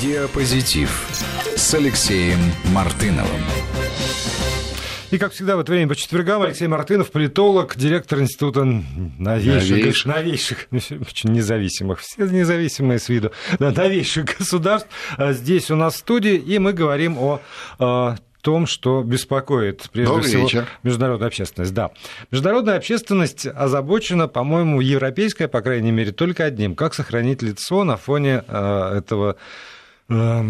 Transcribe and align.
Диапозитив 0.00 1.06
с 1.56 1.74
Алексеем 1.74 2.38
Мартыновым. 2.72 3.42
И, 5.10 5.18
как 5.18 5.32
всегда, 5.32 5.56
в 5.56 5.60
это 5.60 5.72
время 5.72 5.88
по 5.88 5.96
четвергам 5.96 6.40
Алексей 6.40 6.66
Мартынов, 6.68 7.10
политолог, 7.10 7.76
директор 7.76 8.18
Института 8.20 8.64
новейших, 8.64 10.06
новейших, 10.06 10.68
очень 10.72 11.32
независимых, 11.32 12.00
все 12.00 12.24
независимые 12.24 12.98
с 12.98 13.10
виду, 13.10 13.32
да, 13.58 13.72
новейших 13.72 14.38
государств. 14.38 14.88
А 15.18 15.34
здесь 15.34 15.70
у 15.70 15.76
нас 15.76 15.94
в 15.94 15.98
студии, 15.98 16.34
и 16.34 16.58
мы 16.58 16.72
говорим 16.72 17.18
о 17.18 17.42
а, 17.78 18.16
том, 18.40 18.66
что 18.66 19.02
беспокоит 19.02 19.90
прежде 19.92 20.12
Добрый 20.12 20.28
всего 20.28 20.42
вечер. 20.44 20.66
международная 20.82 21.28
общественность. 21.28 21.74
Да. 21.74 21.90
Международная 22.30 22.76
общественность 22.76 23.46
озабочена, 23.46 24.28
по-моему, 24.28 24.80
европейская, 24.80 25.48
по 25.48 25.60
крайней 25.60 25.92
мере, 25.92 26.12
только 26.12 26.44
одним. 26.44 26.74
Как 26.74 26.94
сохранить 26.94 27.42
лицо 27.42 27.84
на 27.84 27.98
фоне 27.98 28.44
э, 28.48 28.94
этого... 28.98 29.36
Э, 30.10 30.42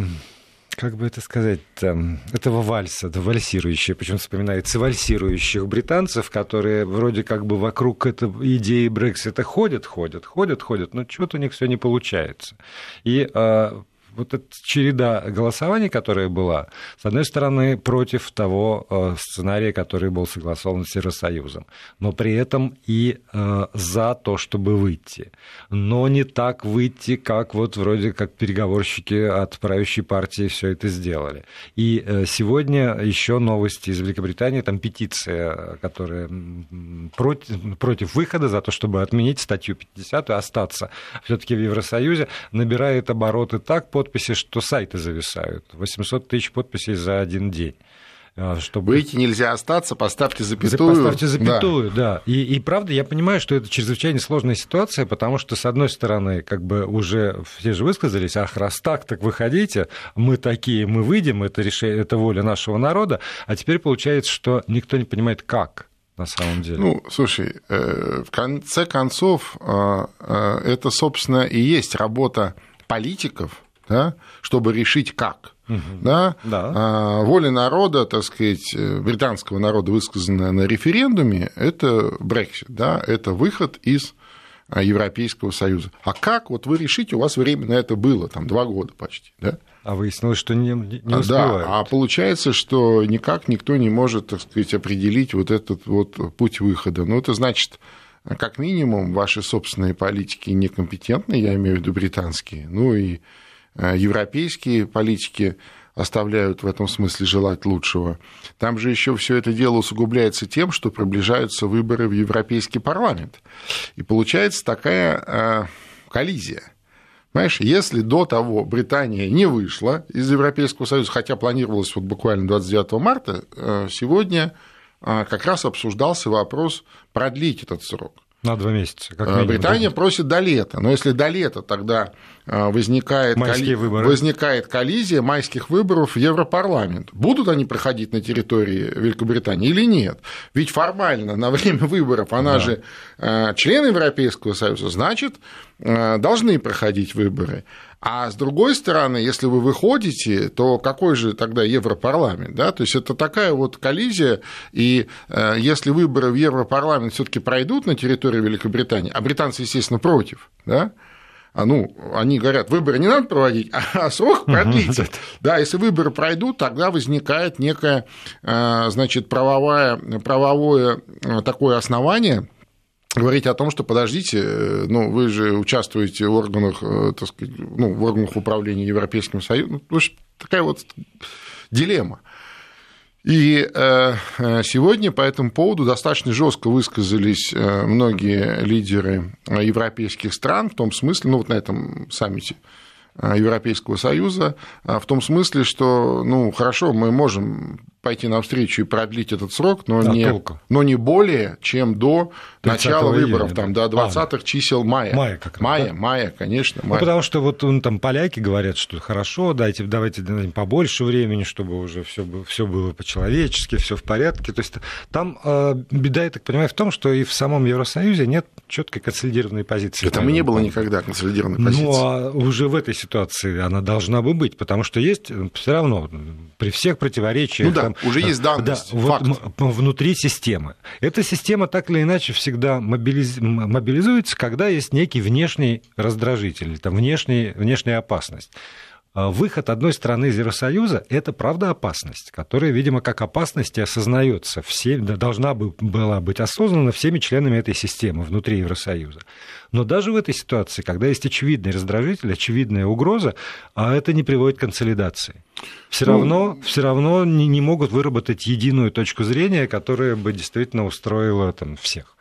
как 0.76 0.96
бы 0.96 1.06
это 1.06 1.20
сказать, 1.20 1.60
там, 1.74 2.20
этого 2.32 2.62
вальса, 2.62 3.10
да, 3.10 3.20
вальсирующие, 3.20 3.94
почему 3.94 4.16
вспоминается, 4.16 4.78
вальсирующих 4.78 5.66
британцев, 5.66 6.30
которые 6.30 6.86
вроде 6.86 7.22
как 7.22 7.44
бы 7.44 7.58
вокруг 7.58 8.06
этой 8.06 8.28
идеи 8.56 8.88
Брексита 8.88 9.42
ходят, 9.42 9.84
ходят, 9.84 10.24
ходят, 10.24 10.62
ходят, 10.62 10.94
но 10.94 11.04
что-то 11.06 11.36
у 11.36 11.40
них 11.40 11.52
все 11.52 11.66
не 11.66 11.76
получается. 11.76 12.56
И 13.04 13.28
э, 13.32 13.82
вот 14.16 14.34
эта 14.34 14.44
череда 14.50 15.20
голосований, 15.28 15.88
которая 15.88 16.28
была, 16.28 16.68
с 17.00 17.06
одной 17.06 17.24
стороны, 17.24 17.76
против 17.76 18.30
того 18.30 18.86
э, 18.90 19.14
сценария, 19.18 19.72
который 19.72 20.10
был 20.10 20.26
согласован 20.26 20.84
с 20.84 20.96
Евросоюзом, 20.96 21.66
но 21.98 22.12
при 22.12 22.34
этом 22.34 22.76
и 22.86 23.18
э, 23.32 23.66
за 23.74 24.14
то, 24.14 24.36
чтобы 24.36 24.76
выйти. 24.76 25.32
Но 25.70 26.08
не 26.08 26.24
так 26.24 26.64
выйти, 26.64 27.16
как 27.16 27.54
вот 27.54 27.76
вроде 27.76 28.12
как 28.12 28.32
переговорщики 28.32 29.14
от 29.14 29.58
правящей 29.58 30.02
партии 30.02 30.48
все 30.48 30.68
это 30.68 30.88
сделали. 30.88 31.44
И 31.76 32.02
э, 32.04 32.24
сегодня 32.26 32.94
еще 33.00 33.38
новости 33.38 33.90
из 33.90 34.00
Великобритании, 34.00 34.60
там 34.60 34.78
петиция, 34.78 35.78
которая 35.80 36.28
против, 37.16 37.78
против 37.78 38.14
выхода, 38.14 38.48
за 38.48 38.60
то, 38.60 38.70
чтобы 38.70 39.02
отменить 39.02 39.40
статью 39.40 39.76
50 39.76 40.30
и 40.30 40.32
остаться 40.32 40.90
все-таки 41.24 41.54
в 41.54 41.60
Евросоюзе, 41.60 42.28
набирает 42.52 43.10
обороты 43.10 43.58
так, 43.58 43.90
подписи, 44.10 44.34
что 44.34 44.60
сайты 44.60 44.98
зависают. 44.98 45.64
800 45.72 46.28
тысяч 46.28 46.52
подписей 46.52 46.94
за 46.94 47.20
один 47.20 47.50
день. 47.50 47.76
Чтобы... 48.60 48.92
Выйти 48.92 49.16
нельзя 49.16 49.52
остаться, 49.52 49.94
поставьте 49.96 50.44
запятую. 50.44 50.94
Поставьте 50.94 51.26
запятую, 51.26 51.90
да. 51.90 52.14
да. 52.14 52.22
И, 52.26 52.42
и 52.42 52.60
правда, 52.60 52.92
я 52.92 53.04
понимаю, 53.04 53.40
что 53.40 53.54
это 53.54 53.68
чрезвычайно 53.68 54.18
сложная 54.18 54.54
ситуация, 54.54 55.04
потому 55.04 55.36
что, 55.36 55.56
с 55.56 55.66
одной 55.66 55.88
стороны, 55.88 56.42
как 56.42 56.62
бы 56.62 56.86
уже 56.86 57.42
все 57.58 57.72
же 57.72 57.84
высказались, 57.84 58.36
ах, 58.36 58.56
раз 58.56 58.80
так, 58.80 59.04
так 59.04 59.22
выходите, 59.22 59.88
мы 60.14 60.36
такие, 60.36 60.86
мы 60.86 61.02
выйдем, 61.02 61.42
это, 61.42 61.60
решение, 61.60 62.00
это 62.00 62.16
воля 62.16 62.42
нашего 62.42 62.78
народа, 62.78 63.20
а 63.46 63.56
теперь 63.56 63.78
получается, 63.78 64.30
что 64.30 64.62
никто 64.68 64.96
не 64.96 65.04
понимает, 65.04 65.42
как 65.42 65.88
на 66.16 66.26
самом 66.26 66.62
деле? 66.62 66.78
Ну, 66.78 67.02
слушай, 67.10 67.56
э, 67.68 68.22
в 68.24 68.30
конце 68.30 68.86
концов, 68.86 69.56
э, 69.60 70.06
э, 70.20 70.60
это, 70.64 70.90
собственно, 70.90 71.42
и 71.42 71.60
есть 71.60 71.94
работа 71.96 72.54
политиков, 72.86 73.62
да, 73.90 74.14
чтобы 74.40 74.72
решить 74.72 75.14
как. 75.14 75.52
Угу. 75.68 75.78
Да? 76.02 76.36
Да. 76.44 76.72
А, 76.74 77.22
воля 77.24 77.50
народа, 77.50 78.06
так 78.06 78.22
сказать, 78.22 78.74
британского 78.74 79.58
народа, 79.58 79.90
высказанная 79.92 80.52
на 80.52 80.62
референдуме, 80.62 81.50
это 81.56 82.14
Брексит, 82.20 82.70
да, 82.70 83.02
это 83.04 83.32
выход 83.32 83.78
из 83.82 84.14
Европейского 84.74 85.50
Союза. 85.50 85.90
А 86.04 86.12
как 86.12 86.50
вот 86.50 86.66
вы 86.66 86.78
решите, 86.78 87.16
у 87.16 87.18
вас 87.18 87.36
время 87.36 87.66
на 87.66 87.72
это 87.72 87.96
было, 87.96 88.28
там, 88.28 88.46
два 88.46 88.64
года 88.64 88.92
почти, 88.96 89.32
да? 89.40 89.58
А 89.82 89.94
выяснилось, 89.96 90.38
что 90.38 90.54
не, 90.54 90.68
не 90.68 90.98
успевают. 91.16 91.66
Да, 91.66 91.80
а 91.80 91.84
получается, 91.84 92.52
что 92.52 93.02
никак 93.04 93.48
никто 93.48 93.76
не 93.76 93.90
может, 93.90 94.28
так 94.28 94.40
сказать, 94.42 94.72
определить 94.74 95.34
вот 95.34 95.50
этот 95.50 95.86
вот 95.86 96.36
путь 96.36 96.60
выхода. 96.60 97.04
Ну, 97.04 97.18
это 97.18 97.34
значит, 97.34 97.80
как 98.24 98.58
минимум, 98.58 99.14
ваши 99.14 99.42
собственные 99.42 99.94
политики 99.94 100.50
некомпетентны, 100.50 101.34
я 101.34 101.54
имею 101.54 101.76
в 101.76 101.78
виду 101.80 101.92
британские, 101.92 102.68
ну 102.68 102.94
и 102.94 103.20
европейские 103.80 104.86
политики 104.86 105.56
оставляют 105.94 106.62
в 106.62 106.66
этом 106.66 106.86
смысле 106.88 107.26
желать 107.26 107.64
лучшего. 107.66 108.18
Там 108.58 108.78
же 108.78 108.90
еще 108.90 109.16
все 109.16 109.36
это 109.36 109.52
дело 109.52 109.78
усугубляется 109.78 110.46
тем, 110.46 110.70
что 110.70 110.90
приближаются 110.90 111.66
выборы 111.66 112.08
в 112.08 112.12
Европейский 112.12 112.78
парламент. 112.78 113.40
И 113.96 114.02
получается 114.02 114.64
такая 114.64 115.68
коллизия. 116.08 116.72
Понимаешь, 117.32 117.60
если 117.60 118.00
до 118.00 118.24
того 118.24 118.64
Британия 118.64 119.28
не 119.30 119.46
вышла 119.46 120.04
из 120.08 120.30
Европейского 120.30 120.86
Союза, 120.86 121.12
хотя 121.12 121.36
планировалось 121.36 121.94
вот 121.94 122.04
буквально 122.04 122.48
29 122.48 122.92
марта, 123.00 123.44
сегодня 123.88 124.52
как 125.00 125.44
раз 125.44 125.64
обсуждался 125.64 126.28
вопрос 126.28 126.84
продлить 127.12 127.62
этот 127.62 127.82
срок. 127.82 128.16
На 128.42 128.56
два 128.56 128.70
месяца. 128.72 129.14
Как 129.14 129.26
минимум, 129.28 129.48
Британия 129.48 129.90
да? 129.90 129.94
просит 129.94 130.26
до 130.26 130.38
лета. 130.38 130.80
Но 130.80 130.90
если 130.90 131.12
до 131.12 131.28
лета, 131.28 131.60
тогда 131.60 132.12
возникает, 132.46 133.36
колли... 133.36 133.74
возникает 133.74 134.66
коллизия 134.66 135.20
майских 135.20 135.68
выборов 135.68 136.14
в 136.14 136.18
Европарламент. 136.18 137.10
Будут 137.12 137.48
они 137.48 137.66
проходить 137.66 138.12
на 138.12 138.22
территории 138.22 138.92
Великобритании 138.96 139.68
или 139.68 139.84
нет? 139.84 140.20
Ведь 140.54 140.70
формально 140.70 141.36
на 141.36 141.50
время 141.50 141.86
выборов 141.86 142.32
она 142.32 142.54
да. 142.54 142.58
же 142.60 142.82
член 143.56 143.86
Европейского 143.86 144.54
Союза, 144.54 144.88
значит, 144.88 145.34
должны 145.78 146.58
проходить 146.58 147.14
выборы. 147.14 147.64
А 148.00 148.30
с 148.30 148.34
другой 148.34 148.74
стороны, 148.74 149.18
если 149.18 149.46
вы 149.46 149.60
выходите, 149.60 150.48
то 150.48 150.78
какой 150.78 151.16
же 151.16 151.34
тогда 151.34 151.62
Европарламент? 151.62 152.54
Да? 152.54 152.72
То 152.72 152.82
есть 152.84 152.94
это 152.94 153.14
такая 153.14 153.52
вот 153.52 153.76
коллизия, 153.76 154.40
и 154.72 155.06
если 155.28 155.90
выборы 155.90 156.30
в 156.30 156.34
Европарламент 156.34 157.12
все 157.12 157.24
таки 157.24 157.40
пройдут 157.40 157.84
на 157.84 157.94
территории 157.94 158.40
Великобритании, 158.40 159.12
а 159.14 159.20
британцы, 159.20 159.62
естественно, 159.62 159.98
против, 159.98 160.50
да, 160.64 160.92
а, 161.52 161.64
ну, 161.64 161.96
они 162.14 162.38
говорят, 162.38 162.70
выборы 162.70 162.98
не 162.98 163.08
надо 163.08 163.26
проводить, 163.26 163.70
а 163.92 164.10
срок 164.10 164.44
продлится. 164.46 165.06
Да, 165.40 165.58
если 165.58 165.76
выборы 165.76 166.10
пройдут, 166.10 166.58
тогда 166.58 166.90
возникает 166.90 167.58
некое, 167.58 168.06
значит, 168.42 169.28
правовое, 169.28 169.96
правовое 169.96 171.00
такое 171.44 171.76
основание, 171.76 172.48
говорить 173.14 173.46
о 173.46 173.54
том, 173.54 173.70
что 173.70 173.84
подождите, 173.84 174.42
ну, 174.88 175.10
вы 175.10 175.28
же 175.28 175.56
участвуете 175.56 176.26
в 176.26 176.34
органах, 176.34 176.80
так 177.16 177.28
сказать, 177.28 177.54
ну, 177.58 177.92
в 177.94 178.02
органах 178.04 178.36
управления 178.36 178.86
Европейским 178.86 179.40
Союзом. 179.40 179.82
Ну, 179.90 179.98
такая 180.38 180.62
вот 180.62 180.86
дилемма. 181.70 182.20
И 183.22 183.68
сегодня 184.64 185.12
по 185.12 185.20
этому 185.20 185.50
поводу 185.50 185.84
достаточно 185.84 186.32
жестко 186.32 186.70
высказались 186.70 187.52
многие 187.52 188.64
лидеры 188.64 189.36
европейских 189.46 190.32
стран, 190.32 190.70
в 190.70 190.74
том 190.74 190.90
смысле, 190.90 191.32
ну 191.32 191.38
вот 191.38 191.48
на 191.48 191.54
этом 191.54 192.10
саммите 192.10 192.56
Европейского 193.20 193.96
Союза, 193.96 194.54
в 194.84 195.04
том 195.04 195.20
смысле, 195.20 195.64
что, 195.64 196.24
ну, 196.24 196.50
хорошо, 196.52 196.94
мы 196.94 197.10
можем 197.10 197.80
пойти 198.02 198.28
навстречу 198.28 198.82
и 198.82 198.84
продлить 198.84 199.32
этот 199.32 199.52
срок, 199.52 199.86
но, 199.86 200.02
да, 200.02 200.10
не, 200.10 200.42
но 200.68 200.82
не 200.82 200.96
более, 200.96 201.58
чем 201.60 201.96
до 201.96 202.32
начала 202.62 203.10
выборов, 203.10 203.48
июня, 203.48 203.54
там, 203.54 203.72
да. 203.72 203.88
до 203.88 203.96
20-х 203.98 204.36
а, 204.36 204.40
чисел 204.40 204.84
мая. 204.84 205.14
Мая, 205.14 205.36
как 205.36 205.54
раз. 205.54 205.60
Мая, 205.60 205.88
да? 205.88 205.94
мая, 205.94 206.34
конечно. 206.36 206.80
Мая. 206.84 206.94
Ну, 206.94 207.00
потому 207.00 207.22
что 207.22 207.40
вот 207.40 207.62
ну, 207.62 207.80
там 207.80 207.98
поляки 207.98 208.40
говорят, 208.40 208.78
что 208.78 208.98
хорошо, 209.00 209.52
дайте, 209.52 209.84
давайте 209.84 210.22
дадим 210.22 210.52
побольше 210.52 211.04
времени, 211.04 211.44
чтобы 211.44 211.78
уже 211.78 212.02
все 212.02 212.26
все 212.46 212.66
было 212.66 212.92
по-человечески, 212.92 213.76
все 213.76 213.96
в 213.96 214.02
порядке. 214.02 214.52
То 214.52 214.60
есть 214.60 214.74
там 215.10 215.38
э, 215.44 215.74
беда, 215.90 216.24
я 216.24 216.30
так 216.30 216.42
понимаю, 216.42 216.68
в 216.68 216.74
том, 216.74 216.90
что 216.90 217.12
и 217.12 217.24
в 217.24 217.32
самом 217.32 217.66
Евросоюзе 217.66 218.26
нет 218.26 218.46
четкой 218.68 219.02
консолидированной 219.02 219.64
позиции. 219.64 220.06
Это 220.06 220.22
мы 220.22 220.32
не 220.32 220.42
было 220.42 220.58
никогда 220.58 221.02
консолидированной 221.02 221.64
позиции. 221.64 221.84
Ну, 221.84 221.92
а 221.92 222.30
уже 222.30 222.68
в 222.68 222.74
этой 222.74 222.94
ситуации 222.94 223.60
она 223.60 223.80
должна 223.80 224.22
бы 224.22 224.32
быть, 224.34 224.56
потому 224.56 224.84
что 224.84 225.00
есть 225.00 225.30
все 225.54 225.72
равно 225.72 226.10
при 226.58 226.70
всех 226.70 226.98
противоречиях. 226.98 227.68
Ну 227.68 227.74
да, 227.74 227.89
там, 227.94 228.08
уже 228.08 228.20
есть 228.20 228.42
данность, 228.42 228.92
да, 228.92 229.00
факт. 229.00 229.26
Вот, 229.26 229.74
внутри 229.74 230.14
системы. 230.14 230.74
Эта 231.00 231.22
система 231.22 231.66
так 231.66 231.90
или 231.90 232.02
иначе 232.02 232.32
всегда 232.32 232.80
мобилиз... 232.80 233.38
мобилизуется, 233.38 234.36
когда 234.36 234.68
есть 234.68 234.92
некий 234.92 235.20
внешний 235.20 235.82
раздражитель, 235.96 236.78
там 236.78 236.96
внешний, 236.96 237.52
внешняя 237.54 237.98
опасность. 237.98 238.50
А 239.12 239.30
выход 239.30 239.70
одной 239.70 239.92
страны 239.92 240.26
из 240.26 240.38
Евросоюза– 240.38 241.04
это, 241.08 241.32
правда, 241.32 241.70
опасность, 241.70 242.30
которая, 242.30 242.70
видимо, 242.70 243.00
как 243.00 243.22
опасность 243.22 243.76
и 243.76 243.80
осознается, 243.80 244.62
все, 244.62 244.98
должна 244.98 245.52
была 245.54 246.20
быть 246.20 246.38
осознана 246.38 246.92
всеми 246.92 247.18
членами 247.18 247.56
этой 247.56 247.74
системы 247.74 248.22
внутри 248.22 248.58
Евросоюза. 248.58 249.18
Но 249.72 249.82
даже 249.82 250.12
в 250.12 250.16
этой 250.16 250.32
ситуации, 250.32 250.82
когда 250.82 251.08
есть 251.08 251.26
очевидный 251.26 251.72
раздражитель, 251.72 252.32
очевидная 252.32 252.86
угроза, 252.86 253.34
а 253.74 253.96
это 253.96 254.12
не 254.12 254.22
приводит 254.22 254.58
к 254.58 254.60
консолидации. 254.60 255.42
Все 255.88 256.06
ну, 256.06 256.12
равно, 256.12 256.58
все 256.62 256.80
равно 256.80 257.24
не, 257.24 257.48
не 257.48 257.60
могут 257.60 257.90
выработать 257.90 258.46
единую 258.46 258.92
точку 258.92 259.24
зрения, 259.24 259.66
которая 259.66 260.14
бы 260.14 260.32
действительно 260.32 260.86
устроила 260.86 261.52
там, 261.52 261.76
всех. 261.76 262.16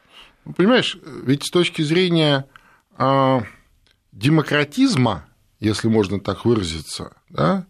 Понимаешь, 0.57 0.97
ведь 1.23 1.45
с 1.45 1.51
точки 1.51 1.83
зрения 1.83 2.47
э, 2.97 3.39
демократизма 4.11 5.28
если 5.59 5.87
можно 5.87 6.19
так 6.19 6.45
выразиться, 6.45 7.13
да, 7.29 7.65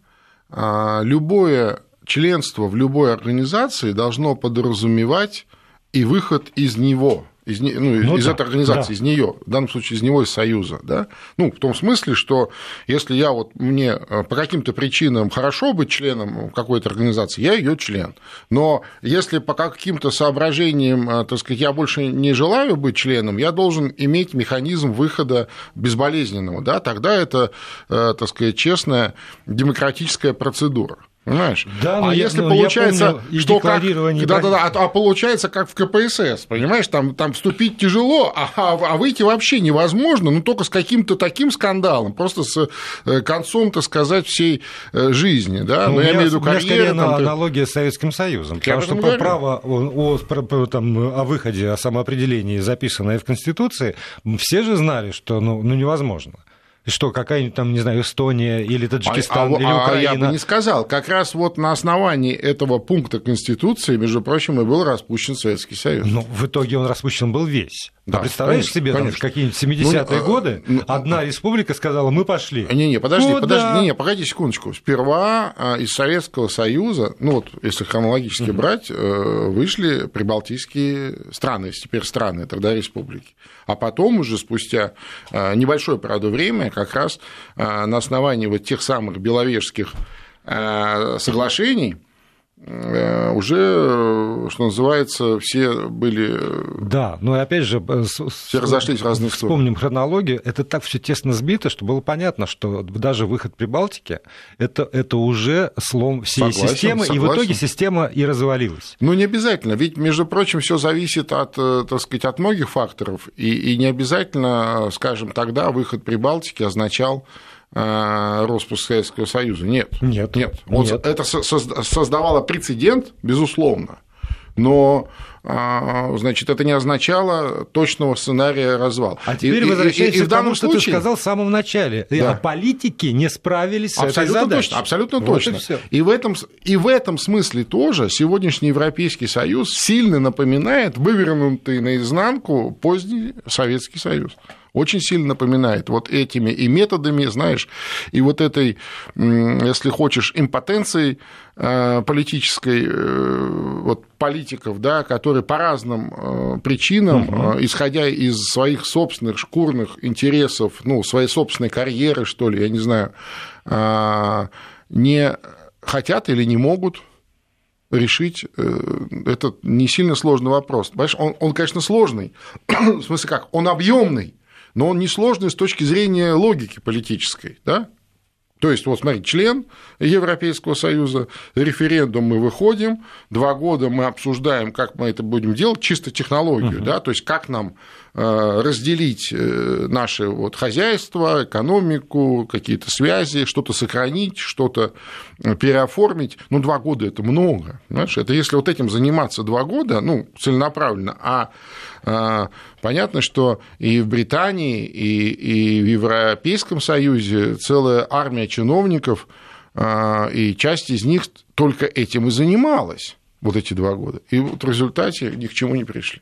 а, 0.48 1.02
любое 1.02 1.80
членство 2.04 2.66
в 2.66 2.74
любой 2.74 3.12
организации 3.12 3.92
должно 3.92 4.34
подразумевать 4.34 5.46
и 5.92 6.04
выход 6.04 6.50
из 6.56 6.76
него 6.76 7.26
из, 7.46 7.60
ну, 7.60 7.70
ну, 7.70 8.16
из 8.16 8.24
да, 8.24 8.32
этой 8.32 8.42
организации, 8.42 8.88
да. 8.88 8.94
из 8.94 9.00
нее, 9.00 9.34
в 9.44 9.50
данном 9.50 9.68
случае 9.68 9.98
из 9.98 10.02
него, 10.02 10.22
из 10.22 10.30
Союза, 10.30 10.80
да, 10.82 11.08
ну, 11.36 11.50
в 11.50 11.58
том 11.58 11.74
смысле, 11.74 12.14
что 12.14 12.50
если 12.86 13.14
я 13.14 13.32
вот 13.32 13.54
мне 13.54 13.90
э, 13.92 14.24
по 14.24 14.36
каким-то 14.36 14.72
причинам 14.72 15.30
хорошо 15.30 15.72
быть 15.72 15.90
членом 15.90 16.50
какой-то 16.50 16.90
организации, 16.90 17.42
я 17.42 17.54
ее 17.54 17.76
член, 17.76 18.14
но 18.50 18.82
если 19.02 19.38
по 19.38 19.54
каким-то 19.54 20.10
соображениям, 20.10 21.08
э, 21.08 21.24
так 21.24 21.38
сказать, 21.38 21.60
я 21.60 21.72
больше 21.72 22.06
не 22.06 22.32
желаю 22.32 22.76
быть 22.76 22.96
членом, 22.96 23.38
я 23.38 23.52
должен 23.52 23.92
иметь 23.96 24.34
механизм 24.34 24.92
выхода 24.92 25.48
безболезненного, 25.74 26.62
да, 26.62 26.80
тогда 26.80 27.14
это, 27.14 27.52
э, 27.88 28.14
так 28.18 28.28
сказать, 28.28 28.56
честная 28.56 29.14
демократическая 29.46 30.32
процедура. 30.32 30.98
Понимаешь? 31.24 31.66
Да, 31.82 32.00
а 32.02 32.14
если 32.14 32.42
я, 32.42 32.48
получается, 32.48 33.22
я 33.30 33.40
что 33.40 33.60
как, 33.60 33.82
да, 33.82 34.40
да, 34.40 34.50
да, 34.50 34.64
а, 34.64 34.84
а 34.84 34.88
получается 34.88 35.50
как 35.50 35.68
в 35.68 35.74
КПСС, 35.74 36.46
понимаешь, 36.46 36.88
там, 36.88 37.14
там 37.14 37.34
вступить 37.34 37.76
тяжело, 37.76 38.32
а, 38.34 38.48
а, 38.56 38.78
а 38.92 38.96
выйти 38.96 39.22
вообще 39.22 39.60
невозможно, 39.60 40.30
ну 40.30 40.40
только 40.40 40.64
с 40.64 40.70
каким-то 40.70 41.16
таким 41.16 41.50
скандалом, 41.50 42.14
просто 42.14 42.42
с 42.42 42.70
э, 43.04 43.20
концом, 43.20 43.70
так 43.70 43.82
сказать, 43.82 44.26
всей 44.26 44.62
э, 44.94 45.12
жизни, 45.12 45.60
да, 45.60 45.88
ну, 45.88 46.00
я 46.00 46.12
имею 46.12 46.22
в 46.22 46.24
виду 46.26 46.40
карьеру. 46.40 46.96
Там, 46.96 47.14
аналогия 47.16 47.66
с 47.66 47.72
Советским 47.72 48.12
Союзом, 48.12 48.58
потому 48.58 48.80
что 48.80 48.94
говорю. 48.94 49.18
право 49.18 49.60
о, 49.62 50.18
о, 50.18 50.66
там, 50.66 50.96
о 50.96 51.24
выходе, 51.24 51.68
о 51.68 51.76
самоопределении, 51.76 52.60
записанное 52.60 53.18
в 53.18 53.24
Конституции, 53.24 53.94
все 54.38 54.62
же 54.62 54.74
знали, 54.76 55.10
что 55.10 55.40
ну, 55.40 55.62
ну 55.62 55.74
невозможно. 55.74 56.38
Что, 56.90 57.10
какая-нибудь 57.10 57.54
там, 57.54 57.72
не 57.72 57.80
знаю, 57.80 58.02
Эстония 58.02 58.60
или 58.60 58.86
Таджикистан 58.86 59.54
а, 59.54 59.58
или 59.58 59.64
Украина? 59.64 60.10
А 60.10 60.14
я 60.14 60.14
бы 60.14 60.26
не 60.28 60.38
сказал. 60.38 60.84
Как 60.84 61.08
раз 61.08 61.34
вот 61.34 61.56
на 61.56 61.72
основании 61.72 62.34
этого 62.34 62.78
пункта 62.78 63.20
Конституции, 63.20 63.96
между 63.96 64.20
прочим, 64.20 64.60
и 64.60 64.64
был 64.64 64.84
распущен 64.84 65.34
Советский 65.34 65.76
Союз. 65.76 66.06
Ну, 66.06 66.26
в 66.30 66.46
итоге 66.46 66.78
он 66.78 66.86
распущен 66.86 67.32
был 67.32 67.44
весь. 67.46 67.92
Да, 68.10 68.18
а 68.18 68.20
представляешь 68.22 68.64
конечно, 68.64 68.80
себе, 68.80 68.92
конечно. 68.92 69.20
какие-нибудь 69.20 69.62
70-е 69.62 70.18
ну, 70.18 70.24
годы 70.24 70.62
ну, 70.66 70.82
одна 70.88 71.24
республика 71.24 71.74
сказала, 71.74 72.10
мы 72.10 72.24
пошли. 72.24 72.66
Не-не, 72.70 72.98
подожди, 72.98 73.28
ну, 73.28 73.40
подожди, 73.40 73.66
да. 73.66 73.78
не, 73.78 73.86
не, 73.86 73.94
погоди 73.94 74.24
секундочку. 74.24 74.74
Сперва 74.74 75.54
а, 75.56 75.76
из 75.76 75.92
Советского 75.92 76.48
Союза, 76.48 77.14
ну 77.20 77.32
вот, 77.32 77.46
если 77.62 77.84
хронологически 77.84 78.50
угу. 78.50 78.54
брать, 78.54 78.90
э, 78.90 79.48
вышли 79.48 80.06
прибалтийские 80.08 81.18
страны, 81.32 81.70
теперь 81.70 82.04
страны, 82.04 82.46
тогда 82.46 82.74
республики. 82.74 83.34
А 83.66 83.76
потом 83.76 84.18
уже 84.18 84.38
спустя 84.38 84.94
э, 85.30 85.54
небольшое, 85.54 85.98
правда, 85.98 86.28
время, 86.28 86.70
как 86.70 86.92
раз 86.94 87.20
э, 87.56 87.86
на 87.86 87.96
основании 87.96 88.46
вот 88.46 88.64
тех 88.64 88.82
самых 88.82 89.18
беловежских 89.18 89.92
соглашений, 91.18 91.96
уже, 92.66 94.48
что 94.50 94.64
называется, 94.64 95.38
все 95.40 95.88
были... 95.88 96.38
Да, 96.80 97.18
но 97.20 97.34
опять 97.34 97.64
же... 97.64 97.82
Все 98.04 98.60
разошлись 98.60 99.00
в 99.00 99.04
разные 99.04 99.30
стороны. 99.30 99.54
Вспомним 99.54 99.74
хронологию. 99.74 100.40
Это 100.44 100.64
так 100.64 100.82
все 100.82 100.98
тесно 100.98 101.32
сбито, 101.32 101.70
что 101.70 101.84
было 101.84 102.00
понятно, 102.00 102.46
что 102.46 102.82
даже 102.82 103.26
выход 103.26 103.56
Прибалтики 103.56 104.20
это, 104.58 104.88
это 104.92 105.16
уже 105.16 105.72
слом 105.80 106.22
всей 106.22 106.52
согласен, 106.52 106.68
системы, 106.68 107.04
согласен. 107.06 107.14
и 107.14 107.26
в 107.26 107.34
итоге 107.34 107.54
система 107.54 108.04
и 108.06 108.24
развалилась. 108.24 108.96
Ну, 109.00 109.14
не 109.14 109.24
обязательно. 109.24 109.72
Ведь, 109.72 109.96
между 109.96 110.26
прочим, 110.26 110.60
все 110.60 110.76
зависит 110.78 111.32
от, 111.32 111.54
э, 111.56 111.84
так 111.88 112.00
сказать, 112.00 112.24
от 112.24 112.38
многих 112.38 112.68
факторов, 112.70 113.28
и, 113.36 113.72
и 113.72 113.76
не 113.78 113.86
обязательно, 113.86 114.90
скажем, 114.92 115.32
тогда 115.32 115.70
выход 115.70 116.04
Прибалтики 116.04 116.62
означал 116.62 117.26
Э, 117.72 118.46
распуск 118.48 118.86
Советского 118.86 119.26
Союза. 119.26 119.64
Нет. 119.64 120.00
Нет. 120.00 120.34
Нет. 120.34 120.60
Вот 120.66 120.90
нет. 120.90 121.06
Это 121.06 121.22
создавало 121.22 122.40
прецедент, 122.40 123.12
безусловно. 123.22 124.00
Но 124.56 125.08
а, 125.42 126.14
значит, 126.18 126.50
это 126.50 126.64
не 126.64 126.72
означало 126.72 127.64
точного 127.64 128.14
сценария 128.16 128.76
развала. 128.76 129.18
А 129.24 129.36
теперь 129.36 129.62
и, 129.62 129.66
возвращаемся 129.66 130.18
и, 130.18 130.20
и, 130.20 130.24
и 130.24 130.26
к 130.26 130.28
тому, 130.28 130.54
случае... 130.54 130.80
что 130.80 130.90
ты 130.90 130.96
сказал 130.96 131.16
в 131.16 131.22
самом 131.22 131.50
начале. 131.50 132.06
Да. 132.10 132.32
А 132.32 132.34
политики 132.34 133.06
не 133.06 133.30
справились 133.30 133.94
с 133.94 133.98
абсолютно 133.98 134.20
этой 134.20 134.42
задачей. 134.42 134.68
Точно, 134.68 134.78
абсолютно 134.78 135.18
вот 135.20 135.26
точно. 135.26 135.58
И, 135.90 135.98
и, 135.98 136.00
в 136.02 136.10
этом, 136.10 136.34
и 136.64 136.76
в 136.76 136.88
этом 136.88 137.16
смысле 137.16 137.64
тоже 137.64 138.10
сегодняшний 138.10 138.68
Европейский 138.68 139.28
Союз 139.28 139.72
сильно 139.72 140.18
напоминает 140.18 140.98
вывернутый 140.98 141.80
наизнанку 141.80 142.72
поздний 142.72 143.34
Советский 143.46 143.98
Союз 143.98 144.32
очень 144.72 145.00
сильно 145.00 145.28
напоминает 145.28 145.88
вот 145.88 146.08
этими 146.10 146.50
и 146.50 146.68
методами, 146.68 147.24
знаешь, 147.26 147.68
и 148.12 148.20
вот 148.20 148.40
этой, 148.40 148.78
если 149.16 149.90
хочешь, 149.90 150.32
импотенцией 150.34 151.18
э, 151.56 152.02
политической, 152.02 152.84
э, 152.86 153.80
вот 153.82 154.06
политиков, 154.18 154.80
да, 154.80 155.02
которые 155.02 155.42
по 155.42 155.58
разным 155.58 156.12
э, 156.12 156.60
причинам, 156.62 157.28
угу. 157.28 157.60
исходя 157.60 158.06
из 158.06 158.36
своих 158.48 158.86
собственных 158.86 159.38
шкурных 159.38 160.02
интересов, 160.02 160.74
ну, 160.84 161.02
своей 161.02 161.28
собственной 161.28 161.70
карьеры, 161.70 162.24
что 162.24 162.48
ли, 162.48 162.62
я 162.62 162.68
не 162.68 162.78
знаю, 162.78 163.12
не 164.88 165.36
хотят 165.82 166.28
или 166.28 166.44
не 166.44 166.56
могут 166.56 167.02
решить 167.90 168.46
этот 169.26 169.62
не 169.62 169.88
сильно 169.88 170.14
сложный 170.14 170.50
вопрос. 170.50 170.90
Понимаешь, 170.90 171.16
он, 171.18 171.34
он, 171.40 171.52
конечно, 171.52 171.80
сложный. 171.80 172.32
В 172.68 173.02
смысле 173.02 173.28
как? 173.28 173.48
Он 173.52 173.68
объемный, 173.68 174.34
но 174.74 174.88
он 174.88 174.98
несложный 174.98 175.50
с 175.50 175.54
точки 175.54 175.84
зрения 175.84 176.32
логики 176.32 176.80
политической, 176.80 177.58
да? 177.64 177.88
То 178.60 178.70
есть, 178.70 178.84
вот 178.84 179.00
смотри, 179.00 179.24
член 179.24 179.64
Европейского 179.98 180.74
Союза, 180.74 181.28
референдум 181.54 182.24
мы 182.24 182.38
выходим, 182.38 183.04
два 183.30 183.54
года 183.54 183.88
мы 183.88 184.04
обсуждаем, 184.04 184.70
как 184.70 184.96
мы 184.96 185.08
это 185.08 185.22
будем 185.22 185.54
делать, 185.54 185.80
чисто 185.80 186.10
технологию, 186.10 186.80
uh-huh. 186.80 186.84
да, 186.84 187.00
то 187.00 187.10
есть 187.10 187.22
как 187.22 187.48
нам 187.48 187.76
разделить 188.14 189.32
э, 189.32 189.86
наше 189.88 190.26
вот 190.26 190.56
хозяйство, 190.56 191.44
экономику, 191.44 192.46
какие-то 192.50 192.90
связи, 192.90 193.44
что-то 193.44 193.72
сохранить, 193.72 194.38
что-то 194.38 194.94
э, 195.42 195.54
переоформить. 195.54 196.38
Ну, 196.50 196.60
два 196.60 196.78
года 196.78 197.06
это 197.06 197.22
много, 197.22 197.80
знаешь, 197.88 198.18
это 198.18 198.32
если 198.32 198.56
вот 198.56 198.68
этим 198.68 198.90
заниматься 198.90 199.42
два 199.42 199.64
года, 199.64 200.00
ну, 200.00 200.28
целенаправленно, 200.38 201.16
а 201.20 201.50
понятно, 202.80 203.20
что 203.20 203.60
и 203.78 204.00
в 204.00 204.06
Британии, 204.06 204.86
и, 204.86 205.28
и 205.28 205.82
в 205.82 205.86
Европейском 205.86 206.80
Союзе 206.80 207.56
целая 207.56 208.06
армия 208.08 208.48
чиновников, 208.48 209.28
а, 209.74 210.28
и 210.28 210.56
часть 210.56 210.90
из 210.90 211.04
них 211.04 211.24
только 211.54 211.86
этим 211.86 212.28
и 212.28 212.30
занималась 212.30 213.16
вот 213.40 213.56
эти 213.56 213.74
два 213.74 213.94
года. 213.94 214.20
И 214.30 214.38
вот 214.38 214.62
в 214.62 214.66
результате 214.66 215.32
ни 215.36 215.46
к 215.46 215.52
чему 215.52 215.74
не 215.74 215.84
пришли. 215.84 216.20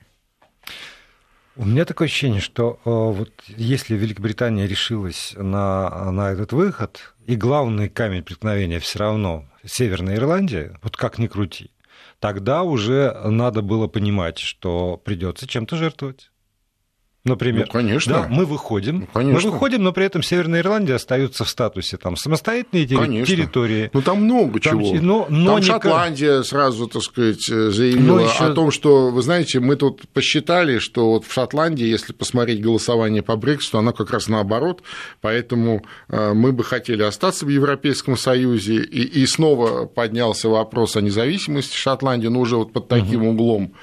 У 1.61 1.65
меня 1.65 1.85
такое 1.85 2.07
ощущение, 2.07 2.41
что 2.41 2.79
э, 2.85 2.89
вот 2.91 3.33
если 3.49 3.97
Великобритания 3.97 4.69
решилась 4.69 5.35
на, 5.37 6.13
на 6.13 6.31
этот 6.31 6.53
выход, 6.53 7.17
и 7.27 7.35
главный 7.35 7.89
камень 7.89 8.23
преткновения 8.23 8.79
все 8.79 9.01
равно 9.01 9.45
Северная 9.67 10.15
Ирландия, 10.15 10.79
вот 10.83 10.97
как 10.97 11.19
ни 11.19 11.27
крути, 11.27 11.73
тогда 12.21 12.63
уже 12.63 13.13
надо 13.25 13.63
было 13.63 13.89
понимать, 13.89 14.39
что 14.39 15.03
придется 15.05 15.49
чем-то 15.49 15.77
жертвовать 15.77 16.31
например. 17.29 17.67
Ну, 17.67 17.73
конечно. 17.73 18.13
Да, 18.13 18.27
мы 18.29 18.45
выходим. 18.45 19.01
Ну, 19.01 19.09
конечно. 19.13 19.49
Мы 19.49 19.53
выходим, 19.53 19.83
но 19.83 19.93
при 19.93 20.05
этом 20.05 20.23
Северная 20.23 20.61
Ирландия 20.61 20.95
остается 20.95 21.45
в 21.45 21.49
статусе 21.49 21.97
там, 21.97 22.17
самостоятельной 22.17 22.87
конечно. 22.87 23.27
территории. 23.27 23.91
Ну, 23.93 24.03
там 24.03 24.25
много 24.25 24.61
там, 24.61 24.81
чего. 24.81 24.95
Но, 25.01 25.27
но 25.29 25.53
там 25.53 25.61
не... 25.61 25.67
Шотландия 25.67 26.43
сразу, 26.43 26.87
так 26.89 27.03
сказать, 27.03 27.45
заявила 27.45 28.21
еще... 28.21 28.45
о 28.45 28.55
том, 28.55 28.71
что, 28.71 29.11
вы 29.11 29.23
знаете, 29.23 29.61
мы 29.61 29.77
тут 29.77 30.09
посчитали, 30.09 30.79
что 30.79 31.11
вот 31.11 31.25
в 31.25 31.33
Шотландии, 31.33 31.87
если 31.87 32.13
посмотреть 32.13 32.61
голосование 32.61 33.23
по 33.23 33.37
Брекситу, 33.37 33.79
оно 33.79 33.93
как 33.93 34.11
раз 34.11 34.29
наоборот, 34.29 34.83
поэтому 35.21 35.85
э, 36.09 36.33
мы 36.35 36.53
бы 36.53 36.65
хотели 36.65 37.03
остаться 37.03 37.47
в 37.47 37.49
Европейском 37.49 38.17
Союзе, 38.17 38.77
и, 38.77 39.03
и 39.03 39.27
снова 39.27 39.87
поднялся 39.87 40.49
вопрос 40.49 40.97
о 40.97 41.01
независимости 41.01 41.77
Шотландии, 41.77 42.29
но 42.29 42.41
уже 42.41 42.57
вот 42.57 42.73
под 42.73 42.89
таким 42.89 43.23
угу. 43.23 43.31
углом. 43.31 43.75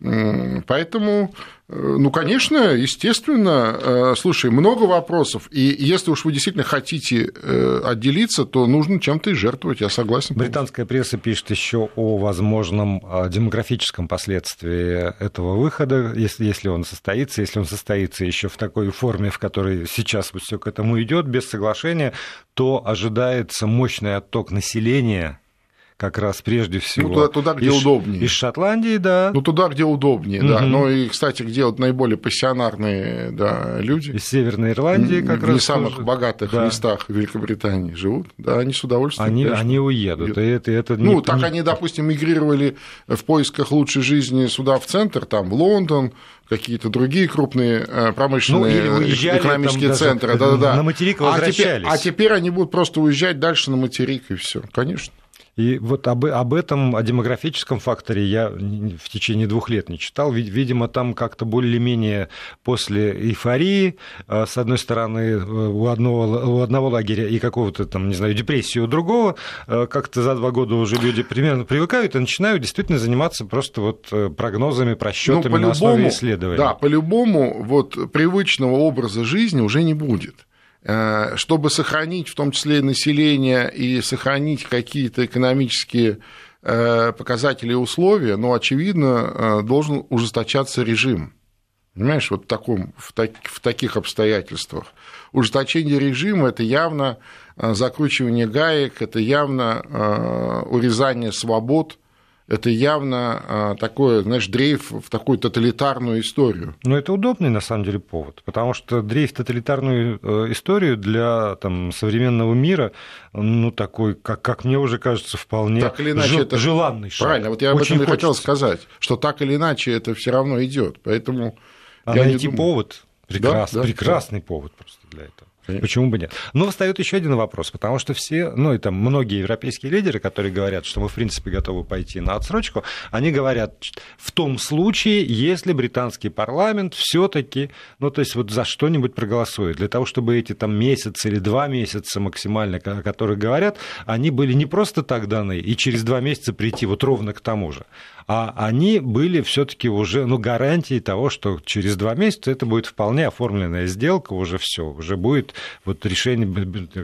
Поэтому 0.00 1.32
Э, 1.66 1.96
ну, 1.98 2.10
конечно, 2.10 2.72
естественно. 2.72 3.78
Э, 3.80 4.14
слушай, 4.16 4.50
много 4.50 4.84
вопросов. 4.84 5.48
И 5.50 5.74
если 5.78 6.10
уж 6.10 6.24
вы 6.24 6.32
действительно 6.32 6.64
хотите 6.64 7.30
э, 7.34 7.80
отделиться, 7.84 8.44
то 8.44 8.66
нужно 8.66 9.00
чем-то 9.00 9.30
и 9.30 9.34
жертвовать, 9.34 9.80
я 9.80 9.88
согласен. 9.88 10.36
Британская 10.36 10.84
пресса 10.84 11.16
пишет 11.16 11.50
еще 11.50 11.88
о 11.96 12.18
возможном 12.18 13.02
демографическом 13.28 14.08
последствии 14.08 15.14
этого 15.22 15.56
выхода, 15.56 16.12
если, 16.14 16.44
если 16.44 16.68
он 16.68 16.84
состоится, 16.84 17.40
если 17.40 17.60
он 17.60 17.66
состоится 17.66 18.24
еще 18.24 18.48
в 18.48 18.56
такой 18.56 18.90
форме, 18.90 19.30
в 19.30 19.38
которой 19.38 19.86
сейчас 19.86 20.32
все 20.36 20.58
к 20.58 20.66
этому 20.66 21.00
идет, 21.02 21.26
без 21.26 21.48
соглашения, 21.48 22.12
то 22.54 22.86
ожидается 22.86 23.66
мощный 23.66 24.16
отток 24.16 24.50
населения 24.50 25.40
как 25.96 26.18
раз 26.18 26.42
прежде 26.42 26.80
всего. 26.80 27.08
Ну, 27.08 27.14
туда, 27.14 27.28
туда 27.28 27.54
где 27.54 27.68
из, 27.68 27.80
удобнее. 27.80 28.24
Из 28.24 28.30
Шотландии, 28.30 28.96
да. 28.96 29.30
Ну, 29.32 29.42
туда, 29.42 29.68
где 29.68 29.84
удобнее, 29.84 30.40
угу. 30.40 30.48
да. 30.48 30.60
Но 30.60 30.88
и, 30.90 31.08
кстати, 31.08 31.44
где 31.44 31.64
вот 31.64 31.78
наиболее 31.78 32.16
пассионарные 32.16 33.30
да, 33.30 33.78
люди. 33.78 34.10
Из 34.10 34.24
Северной 34.24 34.72
Ирландии 34.72 35.20
как 35.20 35.40
в 35.40 35.44
раз. 35.44 35.54
Не 35.54 35.60
самых 35.60 35.90
тоже. 35.92 36.02
богатых 36.02 36.50
да. 36.50 36.66
местах 36.66 37.06
Великобритании 37.08 37.94
живут, 37.94 38.28
да, 38.38 38.58
они 38.58 38.72
с 38.72 38.82
удовольствием. 38.82 39.28
Они, 39.28 39.44
они 39.44 39.78
уедут. 39.78 40.36
И 40.36 40.40
это, 40.40 40.72
это 40.72 40.96
ну, 40.96 41.16
не, 41.16 41.22
так 41.22 41.38
не... 41.38 41.44
они, 41.44 41.62
допустим, 41.62 42.06
мигрировали 42.06 42.76
в 43.06 43.24
поисках 43.24 43.70
лучшей 43.70 44.02
жизни 44.02 44.48
сюда 44.48 44.78
в 44.80 44.86
центр, 44.86 45.24
там, 45.26 45.48
в 45.48 45.54
Лондон, 45.54 46.12
какие-то 46.48 46.88
другие 46.88 47.28
крупные 47.28 47.86
э, 47.86 48.12
промышленные 48.12 48.90
ну, 48.90 48.96
уезжали, 48.98 49.38
экономические 49.38 49.90
там, 49.90 49.98
центры. 49.98 50.36
Да, 50.36 50.50
да, 50.50 50.56
да. 50.56 50.76
На 50.76 50.82
материк 50.82 51.20
возвращались. 51.20 51.56
А 51.56 51.62
теперь, 51.62 51.82
а 51.86 51.98
теперь 51.98 52.32
они 52.32 52.50
будут 52.50 52.72
просто 52.72 53.00
уезжать 53.00 53.38
дальше 53.38 53.70
на 53.70 53.76
материк, 53.76 54.24
и 54.30 54.34
все, 54.34 54.62
конечно. 54.72 55.14
И 55.56 55.78
вот 55.78 56.08
об, 56.08 56.26
об 56.26 56.54
этом, 56.54 56.96
о 56.96 57.02
демографическом 57.02 57.78
факторе 57.78 58.24
я 58.24 58.48
в 58.48 59.08
течение 59.08 59.46
двух 59.46 59.70
лет 59.70 59.88
не 59.88 59.98
читал. 59.98 60.32
Видимо, 60.32 60.88
там 60.88 61.14
как-то 61.14 61.44
более-менее 61.44 62.28
после 62.64 63.12
эйфории, 63.12 63.96
э, 64.26 64.46
с 64.48 64.58
одной 64.58 64.78
стороны, 64.78 65.20
э, 65.20 65.44
у 65.44 65.86
одного, 65.86 66.56
у 66.56 66.60
одного 66.60 66.88
лагеря 66.88 67.28
и 67.28 67.38
какого-то 67.38 67.84
там, 67.86 68.08
не 68.08 68.14
знаю, 68.14 68.34
депрессии 68.34 68.80
у 68.80 68.88
другого, 68.88 69.36
э, 69.68 69.86
как-то 69.88 70.22
за 70.22 70.34
два 70.34 70.50
года 70.50 70.74
уже 70.74 70.96
люди 70.96 71.22
примерно 71.22 71.64
привыкают 71.64 72.16
и 72.16 72.18
начинают 72.18 72.62
действительно 72.62 72.98
заниматься 72.98 73.44
просто 73.44 73.80
вот 73.80 74.12
прогнозами, 74.36 74.94
просчетами 74.94 75.54
ну, 75.54 75.58
на 75.58 75.70
основе 75.70 76.08
исследований. 76.08 76.58
Да, 76.58 76.74
по-любому 76.74 77.62
вот 77.62 78.12
привычного 78.12 78.76
образа 78.76 79.24
жизни 79.24 79.60
уже 79.60 79.82
не 79.84 79.94
будет. 79.94 80.46
Э, 80.86 81.36
чтобы 81.36 81.70
сохранить 81.70 82.28
в 82.28 82.34
том 82.34 82.50
числе 82.50 82.82
население 82.82 83.72
и 83.74 84.02
сохранить 84.02 84.64
какие-то 84.64 85.24
экономические 85.24 86.18
э, 86.60 87.12
показатели 87.16 87.72
и 87.72 87.74
условия, 87.74 88.36
ну, 88.36 88.52
очевидно, 88.52 89.06
э, 89.06 89.62
должен 89.62 90.04
ужесточаться 90.10 90.82
режим. 90.82 91.32
Понимаешь, 91.94 92.30
вот 92.30 92.44
в, 92.44 92.46
таком, 92.48 92.92
в, 92.98 93.14
так, 93.14 93.30
в 93.44 93.60
таких 93.60 93.96
обстоятельствах. 93.96 94.92
Ужесточение 95.32 95.98
режима– 95.98 96.48
это 96.50 96.62
явно 96.62 97.18
закручивание 97.56 98.48
гаек, 98.48 99.00
это 99.00 99.20
явно 99.20 100.64
урезание 100.68 101.30
свобод– 101.32 101.98
это 102.46 102.68
явно 102.68 103.42
а, 103.48 103.74
такое, 103.76 104.22
знаешь, 104.22 104.48
дрейф 104.48 104.90
в 104.90 105.08
такую 105.08 105.38
тоталитарную 105.38 106.20
историю. 106.20 106.74
Но 106.84 106.98
это 106.98 107.12
удобный, 107.12 107.48
на 107.48 107.60
самом 107.60 107.84
деле, 107.84 107.98
повод, 108.00 108.42
потому 108.44 108.74
что 108.74 109.00
дрейф 109.00 109.30
в 109.30 109.34
тоталитарную 109.34 110.20
э, 110.22 110.52
историю 110.52 110.98
для 110.98 111.56
там, 111.56 111.90
современного 111.92 112.52
мира, 112.52 112.92
ну, 113.32 113.70
такой, 113.70 114.14
как, 114.14 114.42
как 114.42 114.64
мне 114.64 114.78
уже 114.78 114.98
кажется, 114.98 115.38
вполне 115.38 115.80
так 115.80 115.98
или 116.00 116.10
иначе, 116.10 116.40
это... 116.40 116.58
желанный 116.58 117.08
шаг. 117.08 117.28
Правильно, 117.28 117.48
вот 117.48 117.62
я 117.62 117.70
об 117.70 117.78
этом 117.78 118.02
и 118.02 118.06
хотел 118.06 118.34
сказать, 118.34 118.80
что 118.98 119.16
так 119.16 119.40
или 119.40 119.56
иначе 119.56 119.92
это 119.92 120.14
все 120.14 120.30
равно 120.30 120.62
идет, 120.62 121.00
поэтому... 121.02 121.56
А 122.04 122.14
найти 122.14 122.48
думаю... 122.48 122.56
повод, 122.58 123.04
прекрас... 123.26 123.72
да, 123.72 123.80
да, 123.80 123.86
прекрасный 123.86 124.40
да. 124.40 124.46
повод 124.46 124.72
просто 124.74 125.00
для 125.10 125.22
этого. 125.22 125.48
Почему 125.66 126.10
бы 126.10 126.18
нет? 126.18 126.32
Но 126.52 126.68
встает 126.68 126.98
еще 126.98 127.16
один 127.16 127.34
вопрос, 127.36 127.70
потому 127.70 127.98
что 127.98 128.12
все, 128.12 128.50
ну 128.50 128.74
и 128.74 128.78
там 128.78 128.94
многие 128.94 129.38
европейские 129.38 129.90
лидеры, 129.90 130.18
которые 130.18 130.52
говорят, 130.52 130.84
что 130.84 131.00
мы 131.00 131.08
в 131.08 131.14
принципе 131.14 131.50
готовы 131.50 131.84
пойти 131.84 132.20
на 132.20 132.34
отсрочку, 132.34 132.84
они 133.10 133.30
говорят 133.30 133.82
в 134.18 134.32
том 134.32 134.58
случае, 134.58 135.24
если 135.24 135.72
британский 135.72 136.28
парламент 136.28 136.94
все-таки, 136.94 137.70
ну 137.98 138.10
то 138.10 138.20
есть 138.20 138.34
вот 138.34 138.50
за 138.50 138.64
что-нибудь 138.64 139.14
проголосует, 139.14 139.76
для 139.76 139.88
того, 139.88 140.04
чтобы 140.04 140.38
эти 140.38 140.54
там 140.54 140.74
месяцы 140.74 141.28
или 141.28 141.38
два 141.38 141.66
месяца 141.66 142.20
максимально, 142.20 142.78
о 142.78 143.02
которых 143.02 143.38
говорят, 143.38 143.78
они 144.06 144.30
были 144.30 144.52
не 144.52 144.66
просто 144.66 145.02
так 145.02 145.28
даны, 145.28 145.58
и 145.58 145.76
через 145.76 146.02
два 146.02 146.20
месяца 146.20 146.52
прийти 146.52 146.84
вот 146.86 147.02
ровно 147.02 147.32
к 147.32 147.40
тому 147.40 147.72
же, 147.72 147.86
а 148.26 148.54
они 148.56 149.00
были 149.00 149.40
все-таки 149.42 149.88
уже 149.88 150.26
ну, 150.26 150.38
гарантией 150.38 151.00
того, 151.00 151.30
что 151.30 151.60
через 151.64 151.96
два 151.96 152.14
месяца 152.14 152.50
это 152.50 152.66
будет 152.66 152.86
вполне 152.86 153.26
оформленная 153.26 153.86
сделка, 153.86 154.32
уже 154.32 154.58
все, 154.58 154.84
уже 154.84 155.16
будет 155.16 155.53
вот 155.84 156.04
решение, 156.06 156.46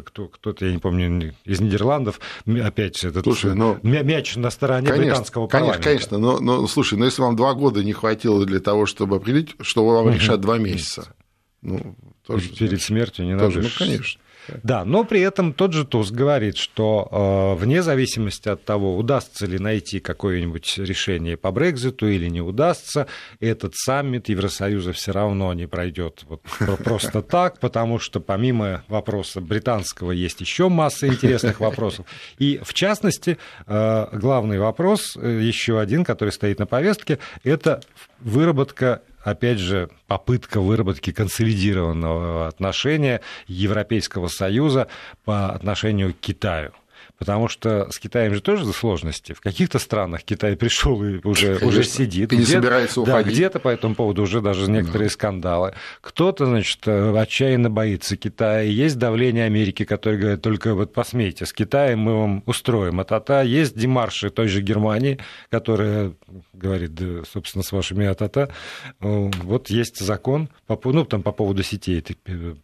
кто, 0.02 0.28
кто-то, 0.28 0.66
я 0.66 0.72
не 0.72 0.78
помню, 0.78 1.34
из 1.44 1.60
Нидерландов, 1.60 2.20
опять 2.46 3.02
этот 3.04 3.24
слушай, 3.24 3.54
но... 3.54 3.78
мяч 3.82 4.36
на 4.36 4.50
стороне 4.50 4.88
конечно, 4.88 5.10
британского 5.10 5.46
парламента. 5.46 5.82
Конечно, 5.82 6.10
конечно, 6.10 6.18
но, 6.18 6.58
но 6.60 6.66
слушай, 6.66 6.98
но 6.98 7.04
если 7.04 7.22
вам 7.22 7.36
два 7.36 7.54
года 7.54 7.82
не 7.84 7.92
хватило 7.92 8.44
для 8.44 8.60
того, 8.60 8.86
чтобы 8.86 9.16
определить, 9.16 9.54
что 9.60 9.84
вам 9.84 10.12
решат 10.12 10.40
два 10.40 10.58
месяца, 10.58 11.14
ну, 11.62 11.96
тоже, 12.26 12.48
перед 12.48 12.70
значит, 12.70 12.82
смертью 12.82 13.26
не 13.26 13.38
тоже, 13.38 13.58
надо. 13.58 13.68
Ну, 13.68 13.74
конечно. 13.78 14.20
Да, 14.62 14.84
но 14.84 15.04
при 15.04 15.20
этом 15.20 15.52
тот 15.52 15.72
же 15.72 15.84
Туск 15.84 16.12
говорит, 16.12 16.56
что 16.56 17.56
э, 17.58 17.62
вне 17.62 17.82
зависимости 17.82 18.48
от 18.48 18.64
того, 18.64 18.96
удастся 18.96 19.46
ли 19.46 19.58
найти 19.58 20.00
какое-нибудь 20.00 20.78
решение 20.78 21.36
по 21.36 21.50
Брекзиту 21.50 22.08
или 22.08 22.28
не 22.28 22.40
удастся, 22.40 23.06
этот 23.40 23.74
саммит 23.74 24.28
Евросоюза 24.28 24.92
все 24.92 25.12
равно 25.12 25.52
не 25.54 25.66
пройдет 25.66 26.24
вот 26.28 26.42
просто 26.84 27.22
так, 27.30 27.58
потому 27.60 27.98
что 27.98 28.20
помимо 28.20 28.84
вопроса 28.88 29.40
британского 29.40 30.12
есть 30.12 30.40
еще 30.40 30.68
масса 30.68 31.06
интересных 31.06 31.60
вопросов. 31.60 32.06
И 32.38 32.60
в 32.62 32.74
частности, 32.74 33.38
э, 33.66 34.06
главный 34.12 34.58
вопрос, 34.58 35.16
э, 35.16 35.40
еще 35.42 35.80
один, 35.80 36.04
который 36.04 36.30
стоит 36.30 36.58
на 36.58 36.66
повестке, 36.66 37.18
это 37.44 37.80
выработка 38.20 39.02
опять 39.22 39.58
же, 39.58 39.90
попытка 40.06 40.60
выработки 40.60 41.12
консолидированного 41.12 42.48
отношения 42.48 43.20
Европейского 43.46 44.28
Союза 44.28 44.88
по 45.24 45.50
отношению 45.50 46.14
к 46.14 46.18
Китаю. 46.20 46.72
Потому 47.20 47.48
что 47.48 47.88
с 47.90 47.98
Китаем 47.98 48.34
же 48.34 48.40
тоже 48.40 48.64
сложности. 48.72 49.34
В 49.34 49.40
каких-то 49.42 49.78
странах 49.78 50.24
Китай 50.24 50.56
пришел 50.56 51.04
и 51.04 51.20
уже, 51.22 51.58
уже 51.58 51.84
сидит. 51.84 52.32
И 52.32 52.36
не 52.38 52.46
собирается 52.46 53.02
уходить. 53.02 53.26
Да, 53.26 53.30
где-то 53.30 53.60
по 53.60 53.68
этому 53.68 53.94
поводу 53.94 54.22
уже 54.22 54.40
даже 54.40 54.70
некоторые 54.70 55.08
да. 55.08 55.12
скандалы. 55.12 55.74
Кто-то, 56.00 56.46
значит, 56.46 56.88
отчаянно 56.88 57.68
боится 57.68 58.16
Китая. 58.16 58.62
Есть 58.62 58.98
давление 58.98 59.44
Америки, 59.44 59.84
которое 59.84 60.16
говорит, 60.16 60.40
только 60.40 60.74
вот 60.74 60.94
посмейте, 60.94 61.44
с 61.44 61.52
Китаем 61.52 61.98
мы 61.98 62.18
вам 62.18 62.42
устроим. 62.46 63.00
А 63.00 63.04
та 63.04 63.42
есть 63.42 63.76
демарши 63.76 64.30
той 64.30 64.48
же 64.48 64.62
Германии, 64.62 65.18
которая 65.50 66.14
говорит, 66.54 66.94
да, 66.94 67.22
собственно, 67.30 67.62
с 67.62 67.70
вашими 67.70 68.06
атата. 68.06 68.50
Вот 68.98 69.68
есть 69.68 69.98
закон, 69.98 70.48
по, 70.66 70.80
ну, 70.84 71.04
там, 71.04 71.22
по 71.22 71.32
поводу 71.32 71.62
сетей 71.62 72.02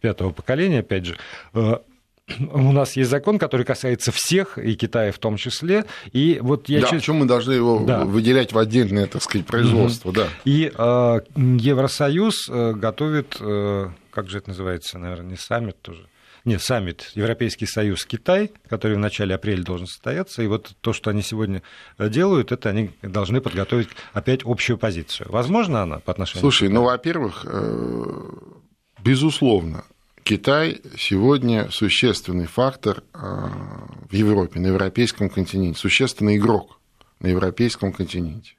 пятого 0.01 0.31
поколения, 0.31 0.79
опять 0.79 1.05
же, 1.05 1.17
у 2.39 2.71
нас 2.71 2.95
есть 2.95 3.09
закон, 3.09 3.39
который 3.39 3.65
касается 3.65 4.11
всех, 4.13 4.57
и 4.57 4.75
Китая 4.75 5.11
в 5.11 5.19
том 5.19 5.37
числе. 5.37 5.85
И 6.11 6.39
вот 6.41 6.69
я 6.69 6.81
да, 6.81 6.87
чуть... 6.87 6.99
почему 6.99 7.19
мы 7.19 7.25
должны 7.25 7.53
его 7.53 7.79
да. 7.79 8.03
выделять 8.03 8.51
в 8.53 8.57
отдельное, 8.57 9.07
так 9.07 9.23
сказать, 9.23 9.47
производство, 9.47 10.09
угу. 10.09 10.17
да. 10.17 10.27
И 10.45 10.71
э, 10.73 11.19
Евросоюз 11.35 12.49
э, 12.49 12.73
готовит, 12.73 13.37
э, 13.39 13.89
как 14.11 14.29
же 14.29 14.39
это 14.39 14.49
называется, 14.49 14.97
наверное, 14.97 15.31
не 15.31 15.37
саммит 15.37 15.81
тоже, 15.81 16.07
нет, 16.43 16.61
саммит 16.61 17.11
Европейский 17.13 17.65
Союз 17.65 18.05
Китай, 18.05 18.51
который 18.69 18.95
в 18.95 18.99
начале 18.99 19.35
апреля 19.35 19.63
должен 19.63 19.85
состояться, 19.85 20.41
и 20.41 20.47
вот 20.47 20.75
то, 20.79 20.93
что 20.93 21.09
они 21.09 21.21
сегодня 21.21 21.61
делают, 21.99 22.53
это 22.53 22.69
они 22.69 22.91
должны 23.01 23.41
подготовить 23.41 23.89
опять 24.13 24.41
общую 24.45 24.77
позицию. 24.77 25.27
Возможно 25.29 25.81
она 25.81 25.99
по 25.99 26.11
отношению 26.11 26.41
Слушай, 26.41 26.69
к 26.69 26.71
ну, 26.71 26.83
во-первых, 26.83 27.45
э, 27.49 28.29
безусловно, 29.03 29.83
Китай 30.27 30.81
сегодня 30.97 31.71
существенный 31.71 32.47
фактор 32.47 33.01
а, 33.13 33.49
в 34.09 34.13
Европе, 34.13 34.59
на 34.59 34.67
европейском 34.67 35.29
континенте, 35.29 35.79
существенный 35.79 36.35
игрок 36.35 36.81
на 37.21 37.27
европейском 37.27 37.93
континенте. 37.93 38.55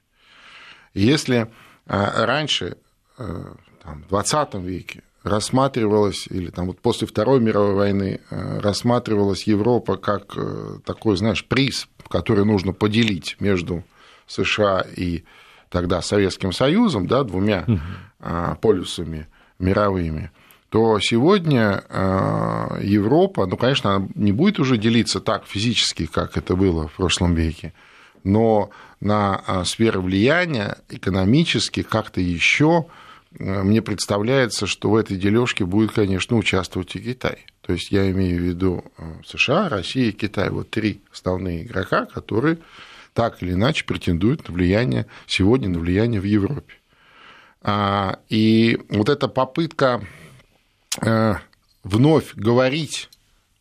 Если 0.95 1.47
а, 1.85 2.25
раньше, 2.25 2.77
э, 3.19 3.53
там, 3.83 4.01
в 4.01 4.07
20 4.07 4.55
веке, 4.55 5.03
рассматривалась, 5.21 6.25
или 6.31 6.49
там 6.49 6.65
вот 6.65 6.79
после 6.79 7.05
Второй 7.05 7.39
мировой 7.39 7.75
войны 7.75 8.21
рассматривалась 8.31 9.43
Европа 9.43 9.97
как 9.97 10.35
такой, 10.85 11.17
знаешь, 11.17 11.45
приз, 11.45 11.87
который 12.07 12.45
нужно 12.45 12.73
поделить 12.73 13.35
между 13.39 13.83
США 14.25 14.83
и 14.97 15.23
тогда 15.69 16.01
Советским 16.01 16.51
Союзом, 16.51 17.05
да, 17.05 17.23
двумя 17.23 17.65
угу. 17.67 18.57
полюсами 18.59 19.27
мировыми, 19.59 20.31
то 20.69 20.99
сегодня 20.99 21.83
э, 21.89 22.79
Европа, 22.83 23.47
ну, 23.47 23.57
конечно, 23.57 23.95
она 23.95 24.07
не 24.13 24.31
будет 24.31 24.59
уже 24.59 24.77
делиться 24.77 25.19
так 25.19 25.45
физически, 25.47 26.05
как 26.05 26.37
это 26.37 26.55
было 26.55 26.87
в 26.87 26.93
прошлом 26.93 27.33
веке, 27.33 27.73
но 28.23 28.69
на 29.01 29.41
э, 29.47 29.63
сферы 29.65 29.99
влияния 29.99 30.77
экономически 30.89 31.81
как-то 31.81 32.21
еще 32.21 32.85
э, 33.31 33.63
мне 33.63 33.81
представляется, 33.81 34.67
что 34.67 34.91
в 34.91 34.95
этой 34.95 35.17
дележке 35.17 35.65
будет, 35.65 35.91
конечно, 35.91 36.37
участвовать 36.37 36.95
и 36.95 36.99
Китай. 36.99 37.45
То 37.61 37.73
есть 37.73 37.91
я 37.91 38.09
имею 38.11 38.39
в 38.39 38.43
виду 38.43 38.83
США, 39.25 39.69
Россия 39.69 40.09
и 40.09 40.11
Китай. 40.11 40.49
Вот 40.49 40.69
три 40.69 41.01
основные 41.11 41.63
игрока, 41.63 42.05
которые 42.05 42.59
так 43.13 43.41
или 43.41 43.53
иначе 43.53 43.85
претендуют 43.85 44.47
на 44.47 44.53
влияние 44.53 45.07
сегодня 45.27 45.69
на 45.69 45.79
влияние 45.79 46.21
в 46.21 46.25
Европе. 46.25 46.75
А, 47.61 48.19
и 48.29 48.79
вот 48.89 49.09
эта 49.09 49.27
попытка 49.27 50.01
вновь 51.83 52.33
говорить 52.35 53.09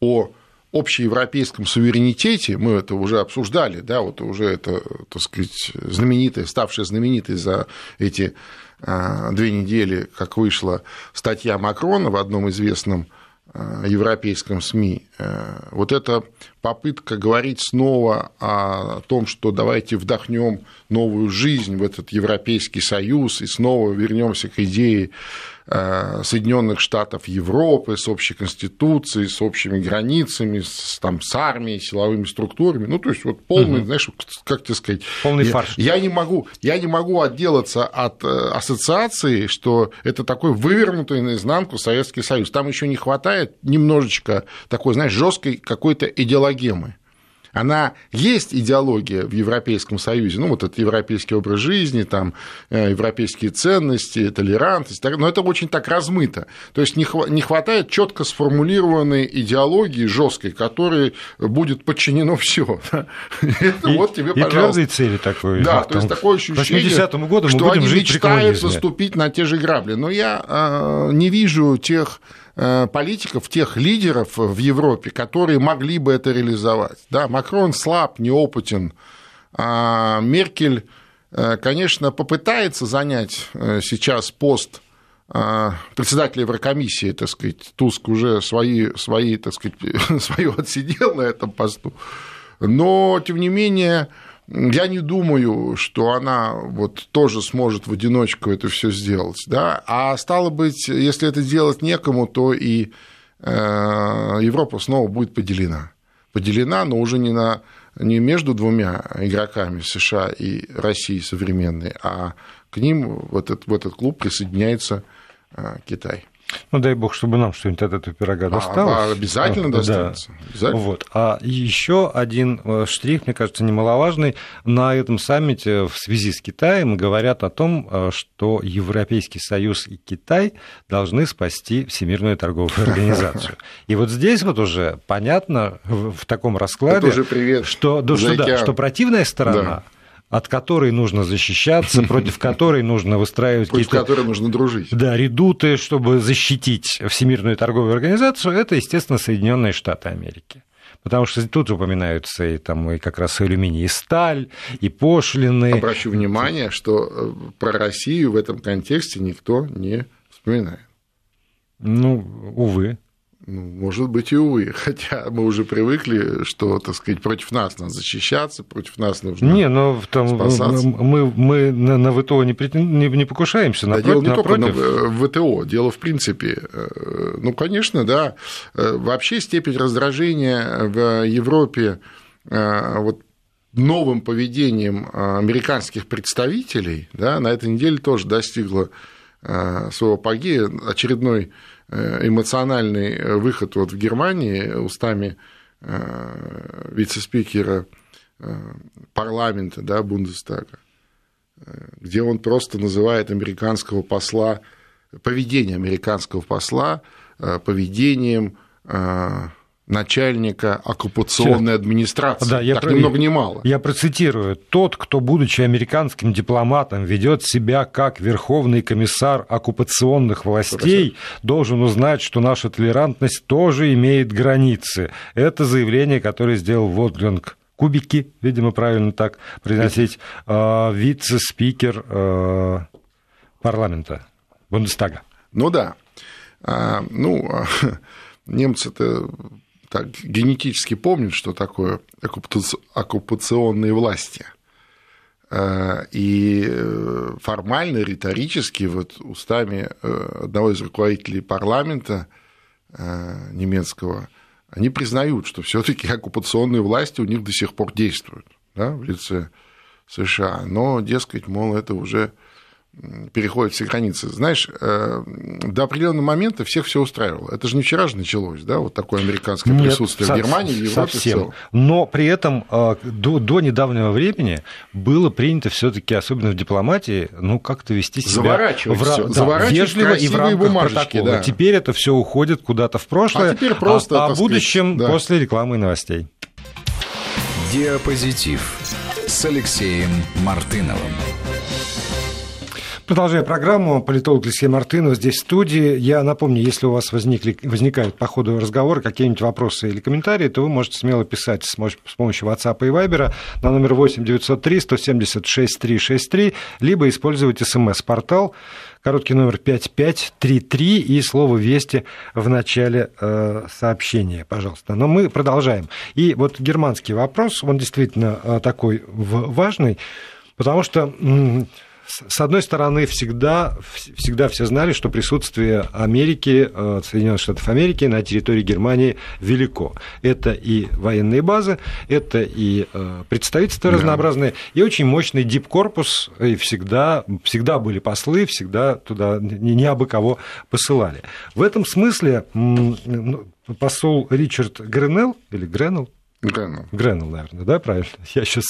о 0.01 0.31
общеевропейском 0.73 1.67
суверенитете, 1.67 2.59
мы 2.59 2.73
это 2.73 2.95
уже 2.95 3.21
обсуждали, 3.21 3.81
да, 3.81 4.03
вот 4.03 4.21
уже 4.21 4.45
это, 4.45 4.83
так 5.09 5.23
сказать, 5.23 5.73
знаменитое, 5.75 6.45
ставшее 6.45 6.85
знаменитой 6.85 7.37
за 7.37 7.67
эти 7.99 8.35
а, 8.81 9.33
две 9.33 9.51
недели, 9.51 10.09
как 10.17 10.37
вышла 10.37 10.83
статья 11.15 11.57
Макрона 11.59 12.11
в 12.11 12.17
одном 12.17 12.51
известном 12.51 13.07
а, 13.55 13.87
европейском 13.87 14.61
СМИ, 14.61 15.07
э, 15.19 15.69
вот 15.71 15.91
эта 15.93 16.23
попытка 16.61 17.17
говорить 17.17 17.61
снова 17.63 18.33
о 18.39 19.01
том, 19.07 19.27
что 19.27 19.53
давайте 19.53 19.97
вдохнем 19.97 20.61
новую 20.91 21.31
жизнь 21.31 21.77
в 21.77 21.83
этот 21.83 22.11
Европейский 22.11 22.83
Союз 22.83 23.41
и 23.41 23.47
снова 23.47 23.91
вернемся 23.93 24.49
к 24.49 24.59
идее 24.59 25.09
Э, 25.09 25.58
Соединенных 25.69 26.81
Штатов 26.81 27.29
Европы 27.29 27.97
с 27.97 28.09
общей 28.09 28.35
конституцией, 28.35 29.29
с 29.29 29.43
общими 29.43 29.79
границами, 29.79 30.61
с, 30.61 30.99
там, 31.01 31.21
с 31.21 31.35
армией, 31.35 31.81
силовыми 31.81 32.25
структурами. 32.25 32.87
Ну, 32.87 32.99
то 32.99 33.11
есть, 33.11 33.25
вот 33.25 33.45
полный, 33.47 33.81
угу. 33.81 33.87
знаешь, 33.87 34.11
как 34.45 34.65
тебе 34.65 34.75
сказать... 34.75 35.03
Полный 35.23 35.45
я, 35.45 35.53
фарш. 35.53 35.75
Я 35.77 35.99
не, 35.99 36.09
могу, 36.09 36.49
я 36.63 36.79
не 36.79 36.87
могу 36.87 37.21
отделаться 37.21 37.87
от 37.87 38.25
э, 38.25 38.29
ассоциации, 38.29 39.47
что 39.47 39.91
это 40.05 40.25
такой 40.25 40.53
вывернутый 40.53 41.21
наизнанку 41.21 41.79
Советский 41.79 42.23
Союз. 42.23 42.51
Там 42.51 42.69
еще 42.69 42.89
не 42.89 42.97
хватает 42.97 43.57
немножечко 43.63 44.45
такой, 44.69 44.95
знаешь, 44.95 45.13
жесткой 45.13 45.57
какой-то 45.57 46.07
идеологемы 46.07 46.97
она 47.53 47.95
есть 48.13 48.55
идеология 48.55 49.25
в 49.25 49.33
Европейском 49.33 49.99
Союзе, 49.99 50.41
ну 50.41 50.49
вот 50.49 50.63
этот 50.63 50.79
европейский 50.79 51.35
образ 51.35 51.61
жизни, 51.61 52.03
там 52.03 52.35
э, 52.71 52.91
европейские 52.91 53.51
ценности, 53.51 54.31
толерантность, 54.31 55.03
но 55.05 55.29
это 55.29 55.41
очень 55.41 55.69
так 55.69 55.89
размыто. 55.89 56.47
То 56.73 56.81
есть 56.81 56.97
не 56.97 57.41
хватает 57.41 57.91
четко 57.91 58.25
сформулированной 58.25 59.29
идеологии 59.31 60.07
жесткой, 60.07 60.53
которой 60.53 61.15
будет 61.39 61.85
подчинено 61.85 62.37
все. 62.37 62.81
Это 63.43 63.89
вот 63.91 64.15
тебе, 64.15 64.35
пожалуйста. 64.35 64.83
И 64.83 64.87
цели 64.87 65.17
такой. 65.17 65.63
Да, 65.63 65.85
то 65.85 65.97
есть 65.97 66.09
такое 66.09 66.37
ощущение, 66.37 67.29
году 67.29 67.49
что 67.49 67.71
они 67.71 67.87
мечтают 67.87 68.63
наступить 68.63 69.17
на 69.17 69.31
те 69.31 69.45
же 69.45 69.59
грабли. 69.59 69.95
Но 69.95 70.11
я 70.11 70.43
а, 70.47 71.11
не 71.11 71.31
вижу 71.31 71.77
тех 71.77 72.21
Э, 72.48 72.48
политиков, 72.93 73.49
тех 73.49 73.77
лидеров 73.77 74.37
в 74.37 74.59
Европе, 74.59 75.11
которые 75.11 75.59
могли 75.59 75.99
бы 75.99 76.13
это 76.13 76.33
реализовать. 76.33 76.99
Да, 77.11 77.29
Макрон 77.29 77.73
слаб, 77.73 78.19
неопытен, 78.19 78.93
а 79.53 80.21
Меркель, 80.21 80.87
э, 81.31 81.57
конечно, 81.57 82.11
попытается 82.11 82.87
занять 82.87 83.49
э, 83.55 83.81
сейчас 83.83 84.31
пост 84.31 84.83
председателя 85.95 86.45
Еврокомиссии, 86.45 87.13
так 87.13 87.29
сказать, 87.29 87.75
Туск 87.77 88.09
уже 88.09 88.41
свои, 88.41 88.89
свои, 88.97 89.37
так 89.37 89.53
сказать, 89.53 89.77
свое 90.23 90.55
отсидел 90.57 91.15
на 91.15 91.21
этом 91.21 91.51
посту, 91.51 91.93
но, 92.61 93.23
тем 93.25 93.37
не 93.37 93.51
менее, 93.51 94.09
я 94.51 94.87
не 94.87 95.01
думаю, 95.01 95.77
что 95.77 96.13
она 96.13 96.55
вот 96.55 97.09
тоже 97.13 97.43
сможет 97.43 97.87
в 97.87 97.93
одиночку 97.93 98.51
это 98.51 98.69
все 98.69 98.91
сделать. 98.91 99.45
Да? 99.47 99.83
А 99.87 100.17
стало 100.17 100.51
быть, 100.51 100.89
если 100.89 101.29
это 101.29 101.43
делать 101.43 101.83
некому, 101.83 102.27
то 102.27 102.55
и 102.55 102.93
э, 103.41 103.51
Европа 103.51 104.79
снова 104.79 105.09
будет 105.09 105.35
поделена. 105.35 105.93
Поделена, 106.33 106.85
но 106.85 106.99
уже 106.99 107.19
не, 107.19 107.33
на, 107.33 107.63
не 107.99 108.21
между 108.21 108.55
двумя 108.55 109.05
игроками 109.17 109.81
США 109.81 110.29
и 110.29 110.71
России 110.73 111.19
современной, 111.19 111.95
а 112.03 112.35
к 112.71 112.79
ним 112.79 113.27
в 113.31 113.37
этот, 113.37 113.67
в 113.67 113.75
этот 113.75 113.95
клуб 113.95 114.19
присоединяется 114.19 115.03
э, 115.57 115.77
Китай. 115.85 116.28
Ну, 116.73 116.79
дай 116.79 116.95
бог, 116.95 117.15
чтобы 117.15 117.37
нам 117.37 117.53
что-нибудь 117.53 117.83
от 117.83 117.93
этого 117.93 118.15
пирога 118.15 118.47
а, 118.47 118.51
досталось. 118.51 118.95
А, 118.97 119.13
обязательно 119.13 119.71
достанется. 119.71 120.29
Да. 120.29 120.47
Обязательно. 120.49 120.83
Вот. 120.83 121.07
А 121.13 121.39
еще 121.41 122.11
один 122.11 122.61
э, 122.65 122.87
штрих, 122.89 123.27
мне 123.27 123.35
кажется, 123.35 123.65
немаловажный. 123.65 124.35
На 124.65 124.95
этом 124.95 125.19
саммите 125.19 125.83
в 125.83 125.97
связи 125.97 126.33
с 126.33 126.41
Китаем 126.41 126.97
говорят 126.97 127.43
о 127.45 127.51
том, 127.51 127.89
э, 127.91 128.11
что 128.13 128.61
Европейский 128.63 129.41
Союз 129.41 129.87
и 129.87 129.97
Китай 129.97 130.55
должны 130.89 131.27
спасти 131.27 131.85
Всемирную 131.85 132.37
торговую 132.37 132.73
организацию. 132.77 133.57
И 133.87 133.95
вот 133.95 134.11
здесь 134.11 134.43
вот 134.43 134.59
уже 134.59 135.01
понятно 135.07 135.79
в 135.85 136.25
таком 136.27 136.57
раскладе, 136.57 137.11
что, 137.13 137.65
что, 137.65 138.03
да, 138.03 138.57
что 138.59 138.73
противная 138.73 139.25
сторона... 139.25 139.63
Да 139.63 139.83
от 140.31 140.49
которой 140.49 140.93
нужно 140.93 141.25
защищаться, 141.25 142.03
против 142.03 142.39
которой 142.39 142.83
нужно 142.83 143.19
выстраивать 143.19 143.71
против 143.71 143.89
которой 143.89 144.25
нужно 144.25 144.51
дружить. 144.51 144.89
Да, 144.91 145.17
редуты, 145.17 145.77
чтобы 145.77 146.21
защитить 146.21 147.01
Всемирную 147.09 147.57
торговую 147.57 147.95
организацию, 147.95 148.55
это, 148.55 148.75
естественно, 148.75 149.19
Соединенные 149.19 149.73
Штаты 149.73 150.11
Америки. 150.11 150.63
Потому 151.03 151.27
что 151.27 151.47
тут 151.49 151.71
упоминаются 151.71 152.45
и, 152.45 152.59
там, 152.59 152.91
и 152.91 152.99
как 152.99 153.19
раз 153.19 153.41
алюминий, 153.41 153.85
и 153.85 153.89
сталь, 153.89 154.49
и 154.81 154.89
пошлины. 154.89 155.73
Обращу 155.73 156.11
внимание, 156.11 156.71
что 156.71 157.09
э, 157.11 157.33
про 157.59 157.73
Россию 157.73 158.33
в 158.33 158.37
этом 158.37 158.59
контексте 158.59 159.21
никто 159.21 159.65
не 159.67 160.05
вспоминает. 160.29 160.81
Ну, 161.79 162.53
увы. 162.57 162.99
Ну, 163.47 163.63
может 163.63 164.09
быть, 164.09 164.33
и 164.33 164.37
увы. 164.37 164.73
Хотя 164.75 165.27
мы 165.31 165.45
уже 165.45 165.65
привыкли, 165.65 166.43
что, 166.45 166.79
так 166.81 166.95
сказать, 166.95 167.23
против 167.23 167.53
нас 167.53 167.79
надо 167.79 167.93
защищаться, 167.93 168.65
против 168.65 168.99
нас 168.99 169.23
нужно 169.23 169.47
Не, 169.47 169.69
но 169.69 170.03
там 170.11 170.27
мы, 170.37 171.33
мы 171.35 171.71
на, 171.71 172.13
ВТО 172.13 172.43
не, 172.43 172.57
не, 172.75 173.09
не 173.09 173.25
покушаемся, 173.25 173.87
напротив, 173.87 174.07
да, 174.07 174.13
дело 174.13 174.23
не 174.23 174.29
напротив. 174.29 174.75
только 174.75 175.09
на 175.09 175.29
ВТО, 175.29 175.65
дело 175.65 175.91
в 175.91 175.99
принципе. 175.99 176.63
Э, 176.73 177.37
ну, 177.41 177.53
конечно, 177.53 178.05
да. 178.05 178.35
Э, 178.75 178.97
вообще 178.97 179.41
степень 179.41 179.77
раздражения 179.77 180.85
в 180.89 181.25
Европе 181.25 182.01
э, 182.51 182.99
вот 182.99 183.23
новым 183.73 184.21
поведением 184.23 185.09
американских 185.13 186.09
представителей 186.09 187.09
да, 187.13 187.39
на 187.39 187.49
этой 187.49 187.69
неделе 187.69 187.99
тоже 187.99 188.27
достигла 188.27 188.89
своего 189.41 190.15
апогея. 190.15 190.69
Очередной 190.89 191.45
Э, 191.45 191.78
эмоциональный 191.91 193.15
э, 193.15 193.37
выход 193.37 193.77
вот 193.77 193.93
в 193.93 193.97
Германии 193.97 194.73
устами 194.73 195.37
э, 195.81 196.91
вице-спикера 196.93 197.87
парламента 199.15 199.83
да, 199.83 200.01
Бундестага, 200.05 200.79
где 202.01 202.23
он 202.23 202.39
просто 202.39 202.79
называет 202.79 203.33
американского 203.33 204.03
посла, 204.03 204.61
поведение 205.25 205.75
американского 205.75 206.41
посла 206.41 207.03
поведением 207.65 208.57
начальника 209.89 210.81
оккупационной 210.85 211.75
администрации. 211.75 212.49
Да, 212.49 212.61
я 212.61 212.75
так 212.75 212.85
про... 212.85 212.93
ни 212.93 212.99
много 212.99 213.19
ни 213.19 213.29
мало. 213.29 213.61
Я 213.65 213.79
процитирую. 213.79 214.57
Тот, 214.57 214.97
кто, 214.97 215.21
будучи 215.21 215.63
американским 215.63 216.33
дипломатом, 216.33 217.05
ведет 217.05 217.43
себя 217.43 217.85
как 217.85 218.21
верховный 218.21 218.83
комиссар 218.83 219.47
оккупационных 219.49 220.45
властей, 220.45 221.11
Хорошо. 221.11 221.41
должен 221.43 221.83
узнать, 221.83 222.21
что 222.21 222.41
наша 222.41 222.71
толерантность 222.71 223.47
тоже 223.47 223.93
имеет 223.95 224.33
границы. 224.33 225.11
Это 225.35 225.65
заявление, 225.65 226.21
которое 226.21 226.57
сделал 226.57 226.89
Водлинг 226.89 227.57
Кубики, 227.77 228.33
видимо, 228.43 228.73
правильно 228.73 229.13
так 229.13 229.39
произносить, 229.63 230.19
э, 230.47 230.93
вице-спикер 230.93 232.05
э, 232.09 232.79
парламента 233.63 234.27
Бундестага. 234.69 235.23
Ну 235.53 235.71
да. 235.71 235.95
А, 236.61 237.05
ну, 237.09 237.49
немцы-то 238.47 239.31
так 239.89 240.09
генетически 240.23 240.95
помнят, 240.95 241.33
что 241.33 241.53
такое 241.53 242.01
оккупационные 242.95 243.93
власти. 243.93 244.45
Э, 245.51 246.05
и 246.13 246.67
э, 246.69 247.37
формально, 247.41 247.99
риторически, 247.99 248.85
вот 248.85 249.17
устами 249.21 249.89
э, 250.03 250.41
одного 250.45 250.73
из 250.73 250.81
руководителей 250.81 251.41
парламента 251.41 252.27
немецкого, 253.53 254.31
они 254.71 254.89
признают, 254.89 255.47
что 255.47 255.61
все-таки 255.61 256.09
оккупационные 256.09 256.81
власти 256.81 257.21
у 257.21 257.27
них 257.27 257.45
до 257.45 257.53
сих 257.53 257.75
пор 257.75 257.93
действуют 257.93 258.47
да, 258.75 258.93
в 258.93 259.03
лице 259.03 259.51
США. 260.07 260.63
Но, 260.65 261.03
дескать, 261.03 261.49
мол, 261.49 261.77
это 261.77 261.93
уже 261.93 262.33
переходят 263.33 263.73
все 263.73 263.85
границы. 263.85 264.29
Знаешь, 264.29 264.69
э, 264.81 265.23
до 265.27 265.85
определенного 265.85 266.25
момента 266.25 266.65
всех 266.65 266.87
все 266.87 267.01
устраивало. 267.01 267.55
Это 267.55 267.69
же 267.69 267.77
не 267.77 267.83
вчера 267.83 268.09
же 268.09 268.17
началось, 268.17 268.63
да, 268.63 268.79
вот 268.79 268.95
такое 268.95 269.23
американское 269.23 269.73
Нет, 269.73 269.85
присутствие 269.85 270.27
со- 270.27 270.35
в 270.35 270.37
Германии, 270.37 270.73
в 270.73 270.85
Европе 270.85 271.13
совсем. 271.13 271.53
Но 271.73 272.07
при 272.07 272.27
этом 272.27 272.65
э, 272.71 272.97
до, 273.03 273.39
до 273.39 273.61
недавнего 273.61 274.11
времени 274.11 274.63
было 274.93 275.31
принято 275.31 275.69
все-таки, 275.69 276.15
особенно 276.15 276.51
в 276.51 276.55
дипломатии, 276.55 277.29
ну 277.39 277.59
как-то 277.59 277.95
вести 277.95 278.21
себя 278.21 278.35
заворачивать, 278.35 278.99
в, 278.99 279.05
да, 279.05 279.29
заворачивать 279.29 279.73
вежливо 279.73 280.15
и 280.15 280.29
в 280.29 280.37
рамках 280.37 280.59
бумажечки, 280.59 280.97
протокола. 280.97 281.31
Да. 281.39 281.43
Теперь 281.43 281.75
это 281.75 281.93
все 281.93 282.15
уходит 282.15 282.63
куда-то 282.63 282.99
в 282.99 283.07
прошлое, 283.07 283.53
а, 283.53 283.55
теперь 283.55 283.75
просто, 283.75 284.25
а 284.25 284.27
о 284.27 284.35
будущем 284.35 284.95
сказать, 284.95 285.09
да. 285.09 285.13
после 285.13 285.39
рекламы 285.39 285.77
и 285.77 285.79
новостей. 285.79 286.27
Диапозитив 287.73 288.79
с 289.27 289.45
Алексеем 289.45 290.11
Мартыновым. 290.43 291.13
Продолжая 293.09 293.43
программу, 293.43 294.03
политолог 294.03 294.45
Алексей 294.45 294.67
Мартынов 294.67 295.17
здесь 295.17 295.37
в 295.37 295.41
студии. 295.41 295.97
Я 295.97 296.23
напомню, 296.23 296.61
если 296.61 296.85
у 296.85 296.93
вас 296.93 297.11
возникли, 297.11 297.57
возникают 297.63 298.19
по 298.19 298.27
ходу 298.27 298.61
разговора 298.61 299.01
какие-нибудь 299.01 299.41
вопросы 299.41 299.89
или 299.89 299.99
комментарии, 300.01 300.49
то 300.49 300.61
вы 300.61 300.69
можете 300.69 300.99
смело 300.99 301.25
писать 301.25 301.65
с 301.65 301.75
помощью 302.17 302.49
WhatsApp 302.49 302.77
и 302.87 302.91
Viber 302.91 303.33
на 303.63 303.71
номер 303.71 303.95
8 303.95 304.27
903 304.27 304.81
176 304.81 305.79
363, 305.79 306.53
либо 306.81 307.09
использовать 307.09 307.67
смс-портал, 307.67 308.55
короткий 309.01 309.33
номер 309.33 309.57
5533 309.57 311.01
и 311.01 311.23
слово 311.23 311.57
«Вести» 311.57 312.05
в 312.35 312.47
начале 312.51 313.09
э, 313.19 313.69
сообщения, 313.71 314.45
пожалуйста. 314.45 314.95
Но 314.95 315.09
мы 315.09 315.31
продолжаем. 315.31 315.89
И 316.15 316.35
вот 316.35 316.61
германский 316.61 317.15
вопрос, 317.15 317.65
он 317.65 317.79
действительно 317.79 318.39
э, 318.45 318.61
такой 318.63 319.03
важный, 319.07 319.97
потому 320.59 320.83
что 320.83 321.15
с 322.09 322.41
одной 322.41 322.63
стороны, 322.63 323.05
всегда, 323.07 323.77
всегда 324.17 324.49
все 324.49 324.65
знали, 324.65 324.93
что 324.93 325.11
присутствие 325.11 325.89
Америки, 325.93 326.69
э, 326.73 327.01
Соединенных 327.05 327.41
Штатов 327.41 327.69
Америки 327.69 328.07
на 328.07 328.23
территории 328.23 328.63
Германии 328.63 329.17
велико. 329.41 329.95
Это 330.23 330.53
и 330.53 330.87
военные 330.93 331.43
базы, 331.43 331.79
это 332.09 332.43
и 332.43 332.87
э, 332.93 333.25
представительства 333.29 333.91
да. 333.91 333.99
разнообразные, 333.99 334.55
и 334.73 334.83
очень 334.83 335.05
мощный 335.05 335.45
дипкорпус, 335.45 336.31
и 336.41 336.57
всегда, 336.57 337.25
всегда 337.45 337.79
были 337.79 337.99
послы, 337.99 338.47
всегда 338.47 338.97
туда 338.97 339.39
не 339.41 339.85
абы 339.85 340.07
кого 340.07 340.39
посылали. 340.71 341.23
В 341.55 341.63
этом 341.63 341.85
смысле 341.85 342.47
ну, 342.55 342.97
посол 343.79 344.27
Ричард 344.31 344.81
Гренелл, 344.81 345.37
или 345.51 345.67
Гренелл, 345.67 346.09
Греннелл. 346.41 346.87
Греннелл, 346.93 347.31
наверное, 347.31 347.65
да, 347.65 347.81
правильно? 347.81 348.07
Я 348.35 348.45
сейчас 348.45 348.65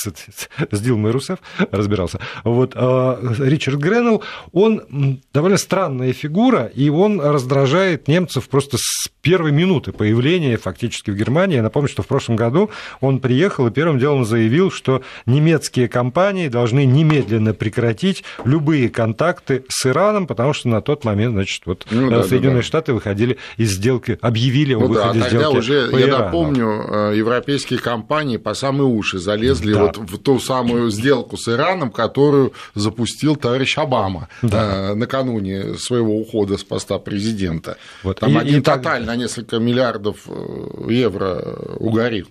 с 0.70 0.81
Дилмой 0.81 1.11
Русев 1.11 1.38
разбирался. 1.70 2.18
Вот 2.42 2.72
а, 2.74 3.20
Ричард 3.38 3.76
Греннелл, 3.76 4.22
он 4.52 5.20
довольно 5.35 5.59
странная 5.59 6.14
фигура, 6.14 6.64
и 6.74 6.88
он 6.88 7.20
раздражает 7.20 8.09
немцев 8.09 8.48
просто 8.48 8.78
с 8.78 9.11
первой 9.20 9.52
минуты 9.52 9.92
появления 9.92 10.57
фактически 10.57 11.11
в 11.11 11.16
Германии. 11.16 11.57
Я 11.57 11.62
напомню, 11.62 11.90
что 11.90 12.02
в 12.02 12.07
прошлом 12.07 12.37
году 12.37 12.70
он 13.02 13.20
приехал 13.20 13.66
и 13.66 13.70
первым 13.70 13.98
делом 13.98 14.24
заявил, 14.24 14.70
что 14.70 15.02
немецкие 15.26 15.88
компании 15.88 16.48
должны 16.48 16.87
немедленно 16.87 17.52
прекратить 17.52 18.24
любые 18.46 18.88
контакты 18.88 19.64
с 19.68 19.85
Ираном, 19.85 20.26
потому 20.26 20.54
что 20.54 20.68
на 20.68 20.81
тот 20.81 21.04
момент, 21.04 21.35
значит, 21.35 21.66
вот 21.66 21.87
ну, 21.90 22.09
да, 22.09 22.22
Соединенные 22.22 22.57
да, 22.57 22.62
да. 22.62 22.66
Штаты 22.66 22.94
выходили 22.94 23.37
из 23.59 23.72
сделки, 23.72 24.18
объявили 24.22 24.72
о 24.72 24.81
ну, 24.81 24.87
выходе 24.87 25.20
да, 25.20 25.26
из 25.26 25.33
сделки 25.33 25.57
уже, 25.59 25.90
по 25.90 25.96
я 25.96 26.09
Ирану. 26.09 26.24
напомню, 26.24 27.12
европейские 27.12 27.58
европейские 27.59 27.81
компании 27.81 28.37
по 28.37 28.55
самые 28.55 28.87
уши 28.87 29.18
залезли 29.18 29.75
да. 29.75 29.83
вот 29.83 29.99
в 29.99 30.18
ту 30.18 30.38
самую 30.38 30.90
сделку 30.90 31.37
с 31.37 31.49
Ираном, 31.49 31.90
которую 31.90 32.53
запустил 32.75 33.37
товарищ 33.37 33.79
Обама 33.79 34.29
да. 34.42 34.90
э, 34.90 34.94
накануне 34.94 35.75
своего 35.75 36.16
ухода 36.18 36.57
с 36.57 36.64
поста 36.64 36.99
президента. 36.99 37.77
Вот. 38.03 38.21
Там 38.21 38.31
и, 38.31 38.37
один 38.37 38.61
и 38.61 38.62
тоталь 38.62 39.01
так... 39.01 39.07
на 39.07 39.16
несколько 39.16 39.59
миллиардов 39.59 40.16
э, 40.29 40.90
евро 40.90 41.40
угорел. 41.79 42.27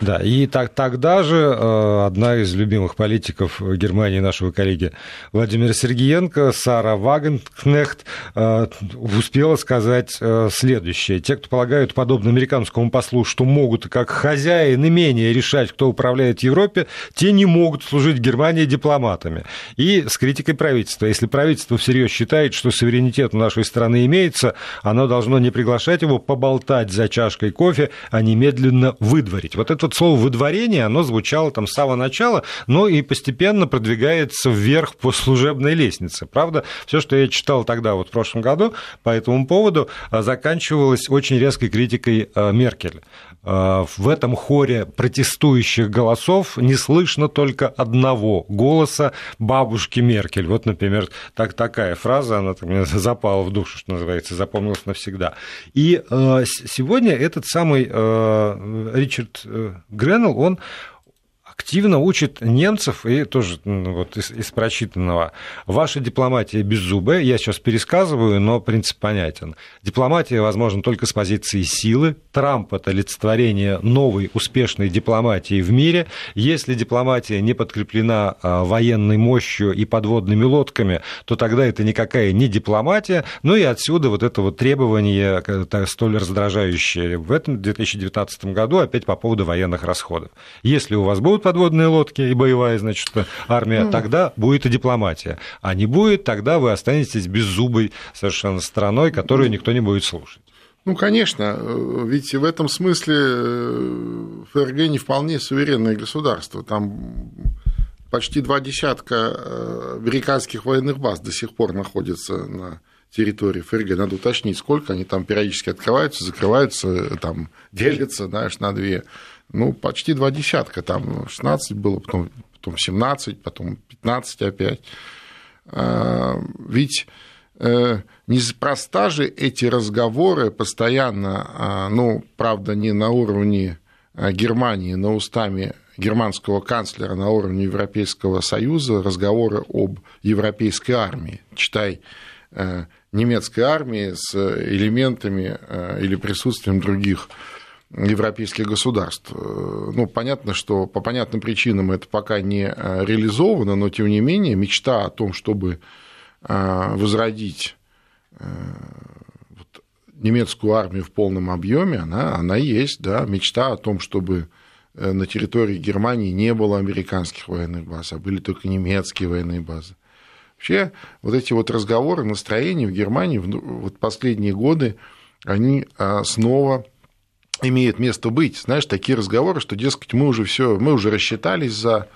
Да, 0.00 0.18
и 0.18 0.46
так, 0.46 0.74
тогда 0.74 1.22
же 1.22 1.36
э, 1.36 2.06
одна 2.06 2.36
из 2.36 2.54
любимых 2.54 2.96
политиков 2.96 3.60
Германии, 3.60 4.20
нашего 4.20 4.50
коллеги 4.50 4.92
Владимира 5.32 5.72
Сергеенко, 5.72 6.52
Сара 6.52 6.96
Вагенкнехт, 6.96 8.04
успела 8.34 9.56
сказать 9.56 10.18
следующее. 10.50 11.20
Те, 11.20 11.36
кто 11.36 11.48
полагают, 11.48 11.94
подобно 11.94 12.30
американскому 12.30 12.90
послу, 12.90 13.24
что 13.24 13.44
могут 13.44 13.88
как 13.88 14.10
хозяин 14.10 14.63
хозяин 14.64 14.86
имения 14.86 15.32
решать, 15.32 15.72
кто 15.72 15.88
управляет 15.88 16.40
Европе, 16.40 16.86
те 17.14 17.32
не 17.32 17.46
могут 17.46 17.84
служить 17.84 18.18
Германии 18.18 18.64
дипломатами. 18.64 19.44
И 19.76 20.04
с 20.08 20.16
критикой 20.16 20.54
правительства. 20.54 21.06
Если 21.06 21.26
правительство 21.26 21.76
всерьез 21.76 22.10
считает, 22.10 22.54
что 22.54 22.70
суверенитет 22.70 23.34
у 23.34 23.38
нашей 23.38 23.64
страны 23.64 24.06
имеется, 24.06 24.54
оно 24.82 25.06
должно 25.06 25.38
не 25.38 25.50
приглашать 25.50 26.02
его 26.02 26.18
поболтать 26.18 26.90
за 26.90 27.08
чашкой 27.08 27.50
кофе, 27.50 27.90
а 28.10 28.22
немедленно 28.22 28.96
выдворить. 29.00 29.54
Вот 29.54 29.70
это 29.70 29.90
слово 29.92 30.18
«выдворение», 30.18 30.84
оно 30.84 31.02
звучало 31.02 31.50
там 31.50 31.66
с 31.66 31.72
самого 31.72 31.96
начала, 31.96 32.42
но 32.66 32.88
и 32.88 33.02
постепенно 33.02 33.66
продвигается 33.66 34.50
вверх 34.50 34.96
по 34.96 35.12
служебной 35.12 35.74
лестнице. 35.74 36.26
Правда, 36.26 36.64
все, 36.86 37.00
что 37.00 37.16
я 37.16 37.28
читал 37.28 37.64
тогда, 37.64 37.94
вот 37.94 38.08
в 38.08 38.10
прошлом 38.10 38.42
году, 38.42 38.72
по 39.02 39.10
этому 39.10 39.46
поводу, 39.46 39.88
заканчивалось 40.10 41.08
очень 41.10 41.38
резкой 41.38 41.68
критикой 41.68 42.30
э, 42.34 42.52
Меркель. 42.52 43.02
Э, 43.44 43.84
в 43.96 44.08
этом 44.08 44.36
хоре 44.54 44.86
протестующих 44.86 45.90
голосов 45.90 46.56
не 46.56 46.74
слышно 46.74 47.28
только 47.28 47.66
одного 47.66 48.46
голоса 48.48 49.12
бабушки 49.40 49.98
Меркель. 49.98 50.46
Вот, 50.46 50.64
например, 50.64 51.08
так, 51.34 51.54
такая 51.54 51.96
фраза, 51.96 52.38
она 52.38 52.54
мне 52.60 52.84
запала 52.84 53.42
в 53.42 53.50
душу, 53.50 53.78
что 53.78 53.92
называется, 53.92 54.36
запомнилась 54.36 54.86
навсегда. 54.86 55.34
И 55.72 56.00
э, 56.08 56.44
сегодня 56.46 57.14
этот 57.14 57.46
самый 57.46 57.88
э, 57.90 58.90
Ричард 58.94 59.44
Греннелл, 59.90 60.38
он 60.38 60.60
активно 61.56 61.98
учит 61.98 62.40
немцев, 62.40 63.06
и 63.06 63.24
тоже 63.24 63.58
вот 63.64 64.16
из, 64.16 64.30
из 64.30 64.50
прочитанного, 64.50 65.32
ваша 65.66 66.00
дипломатия 66.00 66.62
беззубая, 66.62 67.20
я 67.20 67.38
сейчас 67.38 67.58
пересказываю, 67.58 68.40
но 68.40 68.60
принцип 68.60 68.98
понятен. 68.98 69.54
Дипломатия 69.82 70.40
возможна 70.40 70.82
только 70.82 71.06
с 71.06 71.12
позиции 71.12 71.62
силы. 71.62 72.16
Трамп– 72.32 72.72
это 72.74 72.90
олицетворение 72.90 73.78
новой 73.82 74.30
успешной 74.34 74.88
дипломатии 74.88 75.60
в 75.60 75.70
мире. 75.70 76.06
Если 76.34 76.74
дипломатия 76.74 77.40
не 77.40 77.54
подкреплена 77.54 78.36
а, 78.42 78.64
военной 78.64 79.16
мощью 79.16 79.72
и 79.72 79.84
подводными 79.84 80.44
лодками, 80.44 81.02
то 81.24 81.36
тогда 81.36 81.64
это 81.64 81.84
никакая 81.84 82.32
не 82.32 82.48
дипломатия. 82.48 83.24
Ну 83.42 83.54
и 83.54 83.62
отсюда 83.62 84.08
вот 84.08 84.22
это 84.22 84.42
вот 84.42 84.56
требование, 84.56 85.42
столь 85.86 86.18
раздражающее 86.18 87.16
в 87.18 87.30
этом 87.30 87.62
2019 87.62 88.46
году, 88.46 88.78
опять 88.78 89.04
по 89.04 89.16
поводу 89.16 89.44
военных 89.44 89.84
расходов. 89.84 90.30
Если 90.62 90.94
у 90.94 91.04
вас 91.04 91.20
будут 91.20 91.43
подводные 91.44 91.86
лодки 91.86 92.22
и 92.22 92.34
боевая, 92.34 92.78
значит, 92.78 93.12
армия, 93.46 93.82
mm. 93.82 93.90
тогда 93.90 94.32
будет 94.36 94.66
и 94.66 94.70
дипломатия. 94.70 95.38
А 95.60 95.74
не 95.74 95.86
будет, 95.86 96.24
тогда 96.24 96.58
вы 96.58 96.72
останетесь 96.72 97.28
беззубой 97.28 97.92
совершенно 98.14 98.60
страной, 98.60 99.12
которую 99.12 99.50
никто 99.50 99.70
не 99.72 99.80
будет 99.80 100.04
слушать. 100.04 100.42
Ну, 100.86 100.96
конечно, 100.96 101.58
ведь 102.04 102.34
в 102.34 102.44
этом 102.44 102.68
смысле 102.68 103.16
э, 103.18 104.44
ФРГ 104.52 104.88
не 104.88 104.98
вполне 104.98 105.38
суверенное 105.38 105.96
государство. 105.96 106.62
Там 106.62 107.30
почти 108.10 108.40
два 108.40 108.60
десятка 108.60 109.14
э, 109.14 109.98
американских 110.00 110.64
военных 110.64 110.98
баз 110.98 111.20
до 111.20 111.32
сих 111.32 111.54
пор 111.54 111.72
находятся 111.72 112.46
на 112.46 112.80
территории 113.10 113.60
ФРГ. 113.60 113.96
Надо 113.96 114.16
уточнить, 114.16 114.58
сколько 114.58 114.92
они 114.92 115.04
там 115.04 115.24
периодически 115.24 115.70
открываются, 115.70 116.24
закрываются, 116.24 117.16
там 117.16 117.50
делятся, 117.72 118.26
знаешь, 118.26 118.58
на 118.58 118.72
две 118.72 119.04
ну, 119.52 119.72
почти 119.72 120.14
два 120.14 120.30
десятка, 120.30 120.82
там 120.82 121.28
16 121.28 121.76
было, 121.76 122.00
потом, 122.00 122.30
потом 122.52 122.76
17, 122.76 123.42
потом 123.42 123.76
15 123.76 124.42
опять. 124.42 124.80
А, 125.66 126.38
ведь 126.58 127.06
э, 127.58 128.00
неспроста 128.26 129.10
же 129.10 129.26
эти 129.26 129.66
разговоры 129.66 130.50
постоянно, 130.50 131.50
а, 131.54 131.88
ну, 131.88 132.24
правда, 132.36 132.74
не 132.74 132.92
на 132.92 133.10
уровне 133.10 133.78
а, 134.14 134.32
Германии, 134.32 134.94
но 134.94 135.14
устами 135.14 135.74
германского 135.96 136.60
канцлера 136.60 137.14
на 137.14 137.30
уровне 137.30 137.64
Европейского 137.64 138.40
Союза 138.40 139.02
разговоры 139.02 139.62
об 139.68 140.00
европейской 140.22 140.92
армии. 140.92 141.40
Читай 141.54 142.00
э, 142.50 142.86
немецкой 143.12 143.60
армии 143.60 144.12
с 144.14 144.34
элементами 144.34 145.56
э, 145.60 146.00
или 146.02 146.16
присутствием 146.16 146.80
других 146.80 147.28
европейских 147.96 148.66
государств. 148.66 149.30
Ну, 149.32 150.06
понятно, 150.06 150.54
что 150.54 150.86
по 150.86 151.00
понятным 151.00 151.40
причинам 151.40 151.92
это 151.92 152.08
пока 152.08 152.40
не 152.40 152.64
э, 152.64 153.04
реализовано, 153.04 153.76
но 153.76 153.88
тем 153.88 154.08
не 154.08 154.20
менее 154.20 154.56
мечта 154.56 155.04
о 155.04 155.10
том, 155.10 155.32
чтобы 155.32 155.78
э, 156.42 156.94
возродить 156.96 157.76
э, 158.38 158.46
немецкую 160.14 160.74
армию 160.74 161.04
в 161.04 161.12
полном 161.12 161.50
объеме, 161.50 161.98
она, 161.98 162.34
она 162.34 162.56
есть, 162.56 163.00
да, 163.00 163.24
мечта 163.26 163.72
о 163.72 163.76
том, 163.76 164.00
чтобы 164.00 164.48
на 164.94 165.26
территории 165.26 165.76
Германии 165.76 166.30
не 166.30 166.54
было 166.54 166.78
американских 166.78 167.48
военных 167.48 167.84
баз, 167.84 168.12
а 168.12 168.18
были 168.18 168.38
только 168.38 168.68
немецкие 168.68 169.28
военные 169.28 169.60
базы. 169.60 169.96
Вообще, 170.56 170.92
вот 171.20 171.34
эти 171.34 171.52
вот 171.52 171.68
разговоры, 171.68 172.22
настроения 172.22 172.86
в 172.86 172.92
Германии 172.92 173.38
вот 173.38 173.98
последние 173.98 174.54
годы, 174.54 174.94
они 175.44 175.88
снова 176.22 176.86
имеет 177.62 177.98
место 177.98 178.30
быть. 178.30 178.58
Знаешь, 178.58 178.86
такие 178.86 179.16
разговоры, 179.16 179.60
что, 179.60 179.76
дескать, 179.76 180.12
мы 180.12 180.26
уже 180.26 180.44
все, 180.44 180.78
мы 180.78 180.92
уже 180.92 181.10
рассчитались 181.10 181.74
за 181.74 182.08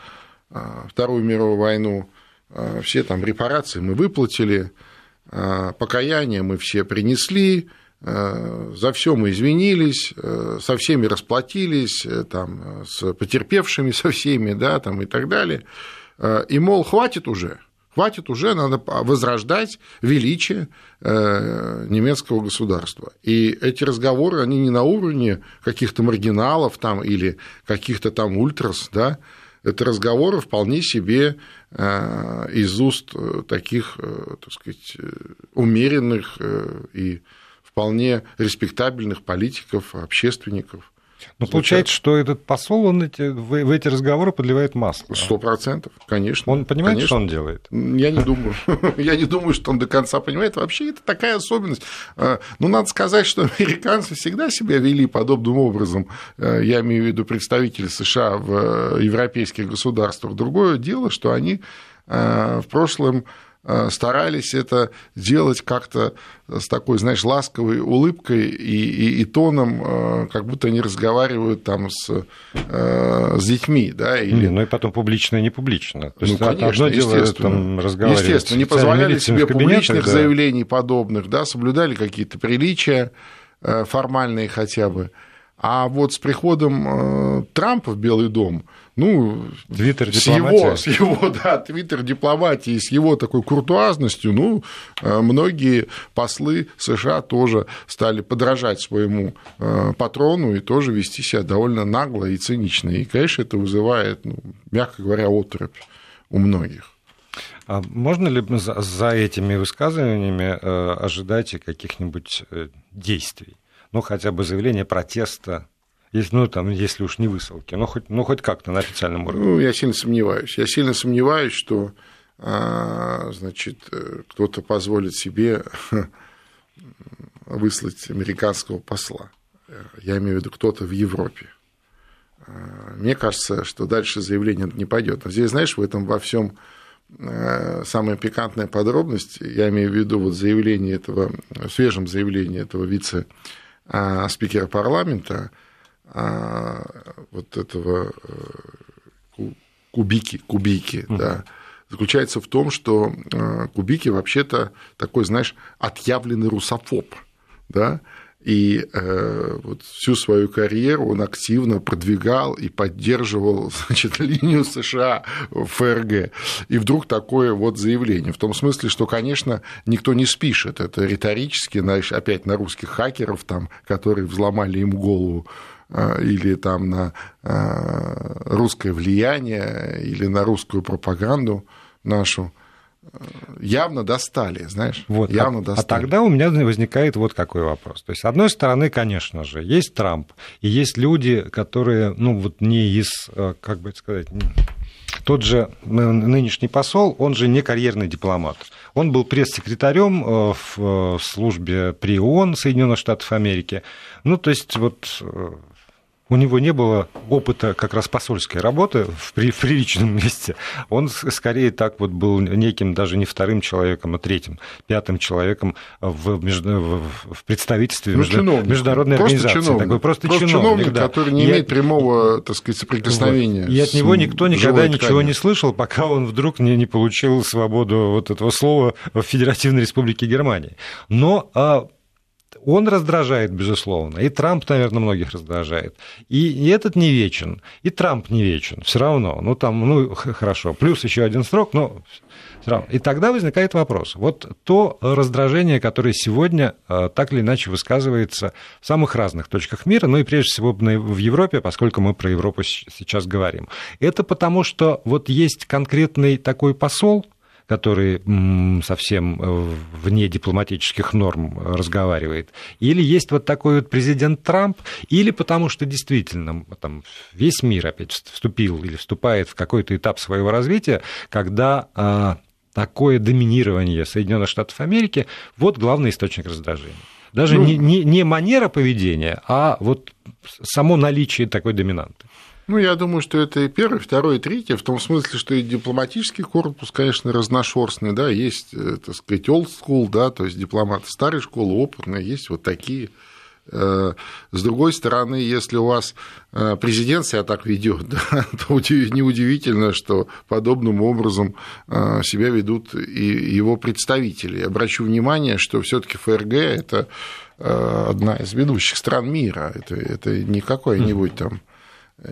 а, 0.50 0.86
Вторую 0.88 1.22
мировую 1.24 1.56
войну, 1.56 2.10
а, 2.50 2.80
все 2.82 3.02
там 3.02 3.24
репарации 3.24 3.80
мы 3.80 3.94
выплатили, 3.94 4.72
а, 5.30 5.72
покаяние 5.72 6.42
мы 6.42 6.56
все 6.56 6.84
принесли, 6.84 7.68
за 8.00 8.92
все 8.92 9.16
мы 9.16 9.30
извинились, 9.30 10.14
со 10.60 10.76
всеми 10.76 11.06
расплатились, 11.06 12.06
там, 12.30 12.84
с 12.86 13.12
потерпевшими 13.12 13.90
со 13.92 14.12
всеми, 14.12 14.52
да, 14.52 14.78
там, 14.78 15.02
и 15.02 15.06
так 15.06 15.28
далее. 15.28 15.64
И, 16.48 16.58
мол, 16.60 16.84
хватит 16.84 17.26
уже, 17.26 17.58
Хватит 17.98 18.30
уже, 18.30 18.54
надо 18.54 18.80
возрождать 18.86 19.80
величие 20.02 20.68
э, 21.00 21.86
немецкого 21.88 22.42
государства. 22.42 23.12
И 23.24 23.48
эти 23.50 23.82
разговоры, 23.82 24.40
они 24.40 24.60
не 24.60 24.70
на 24.70 24.84
уровне 24.84 25.42
каких-то 25.64 26.04
маргиналов 26.04 26.78
там, 26.78 27.02
или 27.02 27.38
каких-то 27.66 28.12
там 28.12 28.36
ультрас, 28.36 28.88
да, 28.92 29.18
это 29.64 29.84
разговоры 29.84 30.40
вполне 30.40 30.80
себе 30.80 31.38
э, 31.72 32.52
из 32.52 32.80
уст 32.80 33.14
таких, 33.48 33.98
так 34.42 34.52
сказать, 34.52 34.96
умеренных 35.54 36.38
и 36.92 37.22
вполне 37.64 38.22
респектабельных 38.38 39.24
политиков, 39.24 39.96
общественников. 39.96 40.92
Но 41.38 41.46
Звучат. 41.46 41.52
получается, 41.52 41.94
что 41.94 42.16
этот 42.16 42.44
посол, 42.44 42.86
он 42.86 43.02
эти, 43.02 43.28
в, 43.28 43.64
в 43.64 43.70
эти 43.70 43.88
разговоры 43.88 44.32
подливает 44.32 44.74
масло. 44.74 45.14
Сто 45.14 45.38
процентов, 45.38 45.92
конечно. 46.06 46.52
Он 46.52 46.64
понимает, 46.64 46.96
конечно. 46.96 47.06
что 47.06 47.16
он 47.16 47.26
делает? 47.28 47.66
Я 47.70 48.10
не 48.10 48.22
думаю. 48.22 48.54
Я 48.96 49.16
не 49.16 49.24
думаю, 49.24 49.54
что 49.54 49.70
он 49.70 49.78
до 49.78 49.86
конца 49.86 50.20
понимает. 50.20 50.56
Вообще, 50.56 50.90
это 50.90 51.02
такая 51.02 51.36
особенность. 51.36 51.82
А, 52.16 52.40
ну, 52.58 52.68
надо 52.68 52.88
сказать, 52.88 53.26
что 53.26 53.42
американцы 53.58 54.14
всегда 54.14 54.50
себя 54.50 54.78
вели 54.78 55.06
подобным 55.06 55.58
образом. 55.58 56.08
А, 56.38 56.60
я 56.60 56.80
имею 56.80 57.04
в 57.04 57.06
виду 57.06 57.24
представители 57.24 57.88
США 57.88 58.36
в 58.36 58.96
э, 58.98 59.02
европейских 59.02 59.68
государствах. 59.68 60.34
Другое 60.34 60.78
дело, 60.78 61.10
что 61.10 61.32
они 61.32 61.60
а, 62.06 62.60
в 62.60 62.68
прошлом 62.68 63.24
старались 63.90 64.54
это 64.54 64.90
делать 65.14 65.62
как-то 65.62 66.14
с 66.48 66.68
такой, 66.68 66.98
знаешь, 66.98 67.24
ласковой 67.24 67.80
улыбкой 67.80 68.48
и, 68.48 68.76
и, 68.76 69.20
и 69.20 69.24
тоном, 69.24 69.82
э, 69.84 70.26
как 70.32 70.46
будто 70.46 70.68
они 70.68 70.80
разговаривают 70.80 71.64
там 71.64 71.90
с, 71.90 72.24
э, 72.54 73.36
с 73.38 73.44
детьми, 73.44 73.92
да, 73.92 74.18
или... 74.20 74.46
Не, 74.46 74.48
ну 74.48 74.62
и 74.62 74.66
потом 74.66 74.92
публично 74.92 75.36
и 75.36 75.42
не 75.42 75.50
публично. 75.50 76.12
То 76.12 76.24
есть 76.24 76.40
ну, 76.40 76.46
конечно, 76.46 76.68
одно 76.68 76.88
дело 76.88 77.16
естественно. 77.16 77.50
Там 77.50 77.80
разговаривать 77.80 78.24
естественно, 78.24 78.58
не 78.58 78.64
позволяли 78.64 79.18
себе 79.18 79.46
публичных 79.46 80.04
да. 80.04 80.10
заявлений 80.10 80.64
подобных, 80.64 81.28
да, 81.28 81.44
соблюдали 81.44 81.94
какие-то 81.94 82.38
приличия 82.38 83.12
формальные 83.60 84.48
хотя 84.48 84.88
бы. 84.88 85.10
А 85.58 85.88
вот 85.88 86.12
с 86.12 86.18
приходом 86.18 87.46
Трампа 87.52 87.90
в 87.90 87.98
Белый 87.98 88.28
дом 88.28 88.64
ну, 88.98 89.44
Твиттер 89.72 90.12
с 90.12 90.26
его, 90.26 90.74
с 90.74 90.88
его, 90.88 91.32
да, 91.44 91.58
Твиттер 91.58 92.02
дипломатии, 92.02 92.78
с 92.78 92.90
его 92.90 93.14
такой 93.14 93.44
куртуазностью, 93.44 94.32
ну, 94.32 94.64
э, 95.00 95.20
многие 95.20 95.86
послы 96.14 96.66
США 96.76 97.22
тоже 97.22 97.66
стали 97.86 98.22
подражать 98.22 98.80
своему 98.80 99.34
э, 99.60 99.92
патрону 99.96 100.56
и 100.56 100.58
тоже 100.58 100.90
вести 100.90 101.22
себя 101.22 101.42
довольно 101.42 101.84
нагло 101.84 102.24
и 102.24 102.36
цинично. 102.36 102.90
И, 102.90 103.04
конечно, 103.04 103.42
это 103.42 103.56
вызывает, 103.56 104.24
ну, 104.24 104.34
мягко 104.72 105.04
говоря, 105.04 105.28
отрыв 105.28 105.70
у 106.28 106.40
многих. 106.40 106.90
А 107.68 107.82
можно 107.82 108.26
ли 108.26 108.44
за 108.58 109.10
этими 109.10 109.54
высказываниями 109.54 110.58
э, 110.60 110.96
ожидать 110.98 111.54
каких-нибудь 111.64 112.42
действий? 112.90 113.54
Ну, 113.92 114.00
хотя 114.00 114.32
бы 114.32 114.42
заявление 114.42 114.84
протеста 114.84 115.68
если, 116.12 116.36
ну, 116.36 116.46
там, 116.46 116.70
если 116.70 117.02
уж 117.04 117.18
не 117.18 117.28
высылки, 117.28 117.74
но 117.74 117.86
хоть, 117.86 118.08
ну, 118.08 118.24
хоть 118.24 118.42
как-то 118.42 118.72
на 118.72 118.80
официальном 118.80 119.26
уровне. 119.26 119.44
Ну, 119.44 119.58
я 119.58 119.72
сильно 119.72 119.94
сомневаюсь. 119.94 120.56
Я 120.58 120.66
сильно 120.66 120.94
сомневаюсь, 120.94 121.52
что 121.52 121.92
а, 122.38 123.30
значит, 123.32 123.88
э, 123.90 124.22
кто-то 124.28 124.62
позволит 124.62 125.14
себе 125.14 125.64
выслать 127.46 128.10
американского 128.10 128.78
посла. 128.78 129.30
Я 130.00 130.18
имею 130.18 130.36
в 130.36 130.40
виду 130.40 130.50
кто-то 130.50 130.84
в 130.84 130.92
Европе. 130.92 131.48
А, 132.46 132.94
мне 132.96 133.16
кажется, 133.16 133.64
что 133.64 133.86
дальше 133.86 134.20
заявление 134.20 134.70
не 134.72 134.84
пойдет. 134.84 135.24
Но 135.24 135.30
здесь, 135.30 135.50
знаешь, 135.50 135.76
в 135.76 135.82
этом 135.82 136.06
во 136.06 136.20
всем 136.20 136.56
э, 137.18 137.82
самая 137.84 138.16
пикантная 138.16 138.68
подробность, 138.68 139.40
я 139.40 139.68
имею 139.70 139.90
в 139.90 139.94
виду 139.94 140.20
вот 140.20 140.34
заявление 140.34 140.94
этого, 140.94 141.32
свежем 141.68 142.06
заявлении 142.06 142.60
этого 142.60 142.84
вице-спикера 142.84 144.64
а, 144.64 144.68
парламента, 144.68 145.50
а, 146.12 146.84
вот 147.30 147.56
этого 147.56 148.12
э, 149.36 149.50
кубики, 149.90 150.38
кубики, 150.38 151.06
uh-huh. 151.08 151.16
да, 151.16 151.44
заключается 151.90 152.40
в 152.40 152.48
том, 152.48 152.70
что 152.70 153.12
э, 153.32 153.68
Кубики 153.74 154.08
вообще-то 154.08 154.72
такой, 154.96 155.24
знаешь, 155.24 155.54
отъявленный 155.78 156.48
русофоб, 156.48 157.14
да, 157.68 158.00
и 158.40 158.86
э, 158.92 159.58
вот 159.64 159.82
всю 159.82 160.14
свою 160.14 160.48
карьеру 160.48 161.08
он 161.08 161.22
активно 161.22 161.80
продвигал 161.80 162.54
и 162.54 162.68
поддерживал 162.68 163.72
значит, 163.86 164.20
линию 164.20 164.64
США 164.64 165.24
в 165.50 165.66
ФРГ. 165.66 166.32
И 166.68 166.78
вдруг 166.78 167.06
такое 167.06 167.52
вот 167.52 167.78
заявление. 167.78 168.32
В 168.32 168.38
том 168.38 168.54
смысле, 168.54 168.88
что, 168.88 169.06
конечно, 169.06 169.62
никто 169.86 170.14
не 170.14 170.24
спишет. 170.24 170.80
Это 170.80 171.04
риторически, 171.04 171.78
знаешь, 171.80 172.12
опять 172.12 172.46
на 172.46 172.56
русских 172.56 172.90
хакеров, 172.90 173.42
там, 173.44 173.68
которые 173.86 174.26
взломали 174.26 174.78
им 174.78 174.90
голову 174.92 175.46
или 175.90 176.54
там 176.54 176.90
на 176.90 177.12
а, 177.42 178.42
русское 178.44 178.92
влияние, 178.92 180.00
или 180.02 180.26
на 180.26 180.44
русскую 180.44 180.82
пропаганду 180.82 181.64
нашу, 182.04 182.52
а, 183.10 183.18
явно 183.58 184.04
достали, 184.04 184.64
знаешь, 184.64 185.04
вот, 185.08 185.30
явно 185.30 185.60
а, 185.60 185.62
достали. 185.62 185.86
А 185.86 185.88
тогда 185.88 186.22
у 186.22 186.28
меня 186.28 186.50
возникает 186.50 187.16
вот 187.16 187.32
какой 187.32 187.62
вопрос. 187.62 188.02
То 188.02 188.12
есть, 188.12 188.20
с 188.20 188.24
одной 188.26 188.50
стороны, 188.50 188.90
конечно 188.90 189.44
же, 189.44 189.62
есть 189.62 189.94
Трамп, 189.94 190.32
и 190.60 190.68
есть 190.68 190.98
люди, 190.98 191.40
которые, 191.40 192.12
ну, 192.16 192.38
вот 192.38 192.60
не 192.60 192.88
из, 192.88 193.30
как 193.60 193.80
бы 193.80 193.90
это 193.90 193.98
сказать, 193.98 194.26
тот 195.24 195.42
же 195.42 195.70
нынешний 195.84 196.68
посол, 196.68 197.16
он 197.18 197.34
же 197.34 197.48
не 197.48 197.62
карьерный 197.62 198.08
дипломат. 198.08 198.58
Он 198.92 199.10
был 199.10 199.24
пресс-секретарем 199.24 200.22
в 200.22 201.18
службе 201.22 201.94
при 201.94 202.18
ООН 202.18 202.56
Соединенных 202.56 202.98
Штатов 202.98 203.32
Америки. 203.32 203.82
Ну, 204.24 204.36
то 204.36 204.50
есть 204.50 204.76
вот 204.76 205.22
у 206.28 206.36
него 206.36 206.58
не 206.58 206.72
было 206.72 207.08
опыта 207.28 207.74
как 207.74 207.94
раз 207.94 208.08
посольской 208.08 208.60
работы 208.60 209.04
в, 209.04 209.32
при, 209.32 209.50
в 209.50 209.56
приличном 209.56 210.16
месте. 210.22 210.56
Он 210.88 211.08
скорее 211.08 211.70
так 211.70 212.00
вот 212.00 212.10
был 212.10 212.40
неким 212.40 212.94
даже 212.94 213.16
не 213.16 213.24
вторым 213.24 213.60
человеком, 213.60 214.14
а 214.14 214.18
третьим, 214.18 214.58
пятым 214.86 215.18
человеком 215.18 215.74
в, 216.00 216.42
между, 216.44 217.02
в 217.30 217.44
представительстве 217.44 218.12
ну, 218.12 218.18
между, 218.18 218.42
международной 218.42 219.16
просто 219.16 219.36
организации. 219.36 219.60
Чиновник. 219.60 219.84
Такой 219.84 220.00
просто, 220.00 220.28
просто 220.28 220.46
чиновник, 220.46 220.68
чиновник 220.68 220.92
да. 220.92 221.02
который 221.02 221.32
не 221.32 221.42
и 221.42 221.46
имеет 221.46 221.62
от... 221.62 221.68
прямого, 221.68 222.40
так 222.42 222.56
сказать, 222.56 222.78
соприкосновения. 222.78 223.62
Вот. 223.62 223.70
И 223.70 223.80
от 223.80 223.94
него 223.94 224.14
никто 224.16 224.48
никогда 224.48 224.88
ничего 224.88 225.22
не 225.22 225.32
слышал, 225.32 225.72
пока 225.72 226.06
он 226.06 226.26
вдруг 226.26 226.58
не, 226.58 226.76
не 226.76 226.86
получил 226.86 227.44
свободу 227.44 228.10
вот 228.12 228.30
этого 228.30 228.50
слова 228.50 228.94
в 229.12 229.22
Федеративной 229.22 229.82
Республике 229.82 230.26
Германии. 230.26 230.76
Но 231.08 231.50
а, 231.54 231.88
он 232.72 232.86
раздражает, 232.86 233.50
безусловно. 233.50 234.18
И 234.18 234.28
Трамп, 234.28 234.68
наверное, 234.68 235.00
многих 235.00 235.30
раздражает. 235.30 235.96
И, 236.28 236.68
этот 236.68 236.96
не 236.96 237.10
вечен. 237.10 237.62
И 237.82 237.90
Трамп 237.90 238.28
не 238.28 238.42
вечен. 238.42 238.82
Все 238.84 238.98
равно. 238.98 239.38
Ну, 239.40 239.54
там, 239.54 239.88
ну, 239.88 240.14
хорошо. 240.14 240.74
Плюс 240.74 241.02
еще 241.04 241.24
один 241.24 241.44
срок, 241.44 241.72
но 241.72 242.02
все 242.60 242.70
равно. 242.70 242.86
И 242.90 242.98
тогда 242.98 243.32
возникает 243.32 243.72
вопрос. 243.72 244.16
Вот 244.16 244.50
то 244.64 244.98
раздражение, 245.00 245.80
которое 245.80 246.12
сегодня 246.12 246.74
э, 246.88 247.08
так 247.14 247.32
или 247.32 247.40
иначе 247.40 247.70
высказывается 247.70 248.52
в 248.82 248.86
самых 248.86 249.14
разных 249.14 249.48
точках 249.48 249.86
мира, 249.86 250.06
ну 250.06 250.18
и 250.18 250.24
прежде 250.24 250.50
всего 250.50 250.72
в 250.72 251.16
Европе, 251.16 251.62
поскольку 251.62 252.02
мы 252.02 252.12
про 252.12 252.30
Европу 252.30 252.62
сейчас 252.62 253.26
говорим, 253.26 253.68
это 253.98 254.24
потому, 254.24 254.62
что 254.62 255.00
вот 255.06 255.30
есть 255.30 255.64
конкретный 255.64 256.36
такой 256.36 256.74
посол, 256.74 257.24
который 257.68 258.22
совсем 258.82 259.40
э, 259.40 259.74
вне 260.02 260.28
дипломатических 260.28 261.12
норм 261.12 261.58
разговаривает, 261.58 262.50
или 262.80 263.02
есть 263.02 263.30
вот 263.30 263.44
такой 263.44 263.76
вот 263.76 263.90
президент 263.90 264.42
Трамп, 264.42 264.78
или 265.08 265.30
потому 265.30 265.68
что 265.68 265.84
действительно 265.84 266.64
там, 266.80 267.04
весь 267.34 267.62
мир 267.62 267.86
опять 267.86 268.12
вступил 268.12 268.82
или 268.82 268.96
вступает 268.96 269.50
в 269.50 269.54
какой-то 269.54 269.94
этап 269.94 270.18
своего 270.18 270.50
развития, 270.50 271.02
когда 271.28 271.88
а, 271.94 272.38
такое 272.72 273.18
доминирование 273.18 274.06
Соединенных 274.06 274.48
Штатов 274.48 274.80
Америки 274.80 275.26
вот 275.56 275.78
главный 275.78 276.10
источник 276.10 276.46
раздражения. 276.46 276.94
Даже 277.32 277.56
ну, 277.56 277.64
не, 277.64 277.76
не, 277.76 278.04
не 278.04 278.24
манера 278.24 278.68
поведения, 278.68 279.42
а 279.46 279.76
вот 279.80 280.12
само 280.62 280.96
наличие 280.96 281.46
такой 281.46 281.74
доминанты. 281.74 282.27
Ну, 282.68 282.76
я 282.76 282.96
думаю, 282.96 283.22
что 283.22 283.38
это 283.38 283.60
и 283.60 283.68
первый, 283.68 283.98
второй, 283.98 284.36
и 284.36 284.38
третий, 284.38 284.74
в 284.74 284.82
том 284.82 285.00
смысле, 285.00 285.38
что 285.38 285.54
и 285.54 285.62
дипломатический 285.62 286.42
корпус, 286.42 286.90
конечно, 286.90 287.32
разношерстный, 287.32 288.12
да, 288.12 288.28
есть, 288.28 288.74
э, 288.74 288.98
так 289.04 289.14
сказать, 289.14 289.48
old 289.48 289.68
school, 289.68 290.10
да, 290.10 290.30
то 290.30 290.44
есть 290.44 290.58
дипломаты 290.58 291.06
старой 291.08 291.40
школы, 291.40 291.82
опытные, 291.82 292.28
есть 292.28 292.50
вот 292.50 292.62
такие. 292.62 293.08
Э, 293.72 294.12
с 294.52 294.62
другой 294.62 294.92
стороны, 294.92 295.36
если 295.36 295.78
у 295.78 295.86
вас 295.86 296.14
э, 296.52 296.76
президент 296.78 297.24
себя 297.24 297.42
так 297.42 297.64
ведет, 297.64 298.06
да, 298.08 298.18
то 298.68 298.74
неудивительно, 298.74 299.94
что 299.94 300.28
подобным 300.46 301.00
образом 301.00 301.54
себя 301.88 302.50
ведут 302.50 302.94
и 302.94 303.24
его 303.24 303.78
представители. 303.78 304.60
Обращу 304.60 305.04
внимание, 305.04 305.56
что 305.56 305.80
все-таки 305.80 306.18
ФРГ 306.18 306.52
это 306.52 307.08
одна 307.56 308.36
из 308.36 308.52
ведущих 308.52 308.98
стран 308.98 309.28
мира. 309.32 309.72
Это, 309.74 309.96
это 309.96 310.30
не 310.38 310.60
какой-нибудь 310.60 311.34
там 311.34 311.60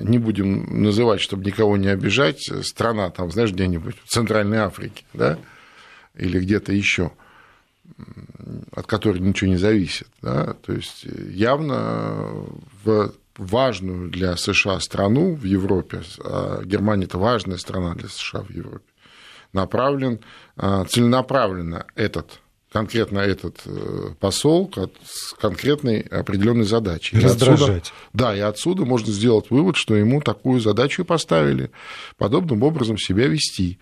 не 0.00 0.18
будем 0.18 0.82
называть, 0.82 1.20
чтобы 1.20 1.44
никого 1.44 1.76
не 1.76 1.88
обижать, 1.88 2.42
страна 2.62 3.10
там, 3.10 3.30
знаешь, 3.30 3.52
где-нибудь 3.52 3.96
в 4.04 4.08
Центральной 4.08 4.58
Африке, 4.58 5.04
да, 5.12 5.38
или 6.14 6.40
где-то 6.40 6.72
еще, 6.72 7.12
от 8.72 8.86
которой 8.86 9.20
ничего 9.20 9.50
не 9.50 9.56
зависит. 9.56 10.08
Да? 10.22 10.54
То 10.54 10.72
есть 10.72 11.04
явно 11.04 12.32
в 12.84 13.12
важную 13.36 14.10
для 14.10 14.36
США 14.36 14.80
страну 14.80 15.34
в 15.34 15.44
Европе, 15.44 16.02
а 16.24 16.62
Германия 16.64 17.04
это 17.04 17.18
важная 17.18 17.58
страна 17.58 17.94
для 17.94 18.08
США 18.08 18.40
в 18.40 18.50
Европе, 18.50 18.84
направлен 19.52 20.20
а, 20.56 20.84
целенаправленно 20.84 21.86
этот 21.94 22.40
конкретно 22.76 23.20
этот 23.20 23.62
э, 23.64 24.10
посол 24.20 24.70
с 25.02 25.32
конкретной 25.32 26.00
определенной 26.00 26.66
задачей. 26.66 27.18
Раздражать. 27.18 27.60
отсюда, 27.60 27.96
да, 28.12 28.36
и 28.36 28.40
отсюда 28.40 28.84
можно 28.84 29.10
сделать 29.10 29.46
вывод, 29.48 29.76
что 29.76 29.96
ему 29.96 30.20
такую 30.20 30.60
задачу 30.60 31.02
поставили, 31.06 31.70
подобным 32.18 32.62
образом 32.62 32.98
себя 32.98 33.28
вести. 33.28 33.78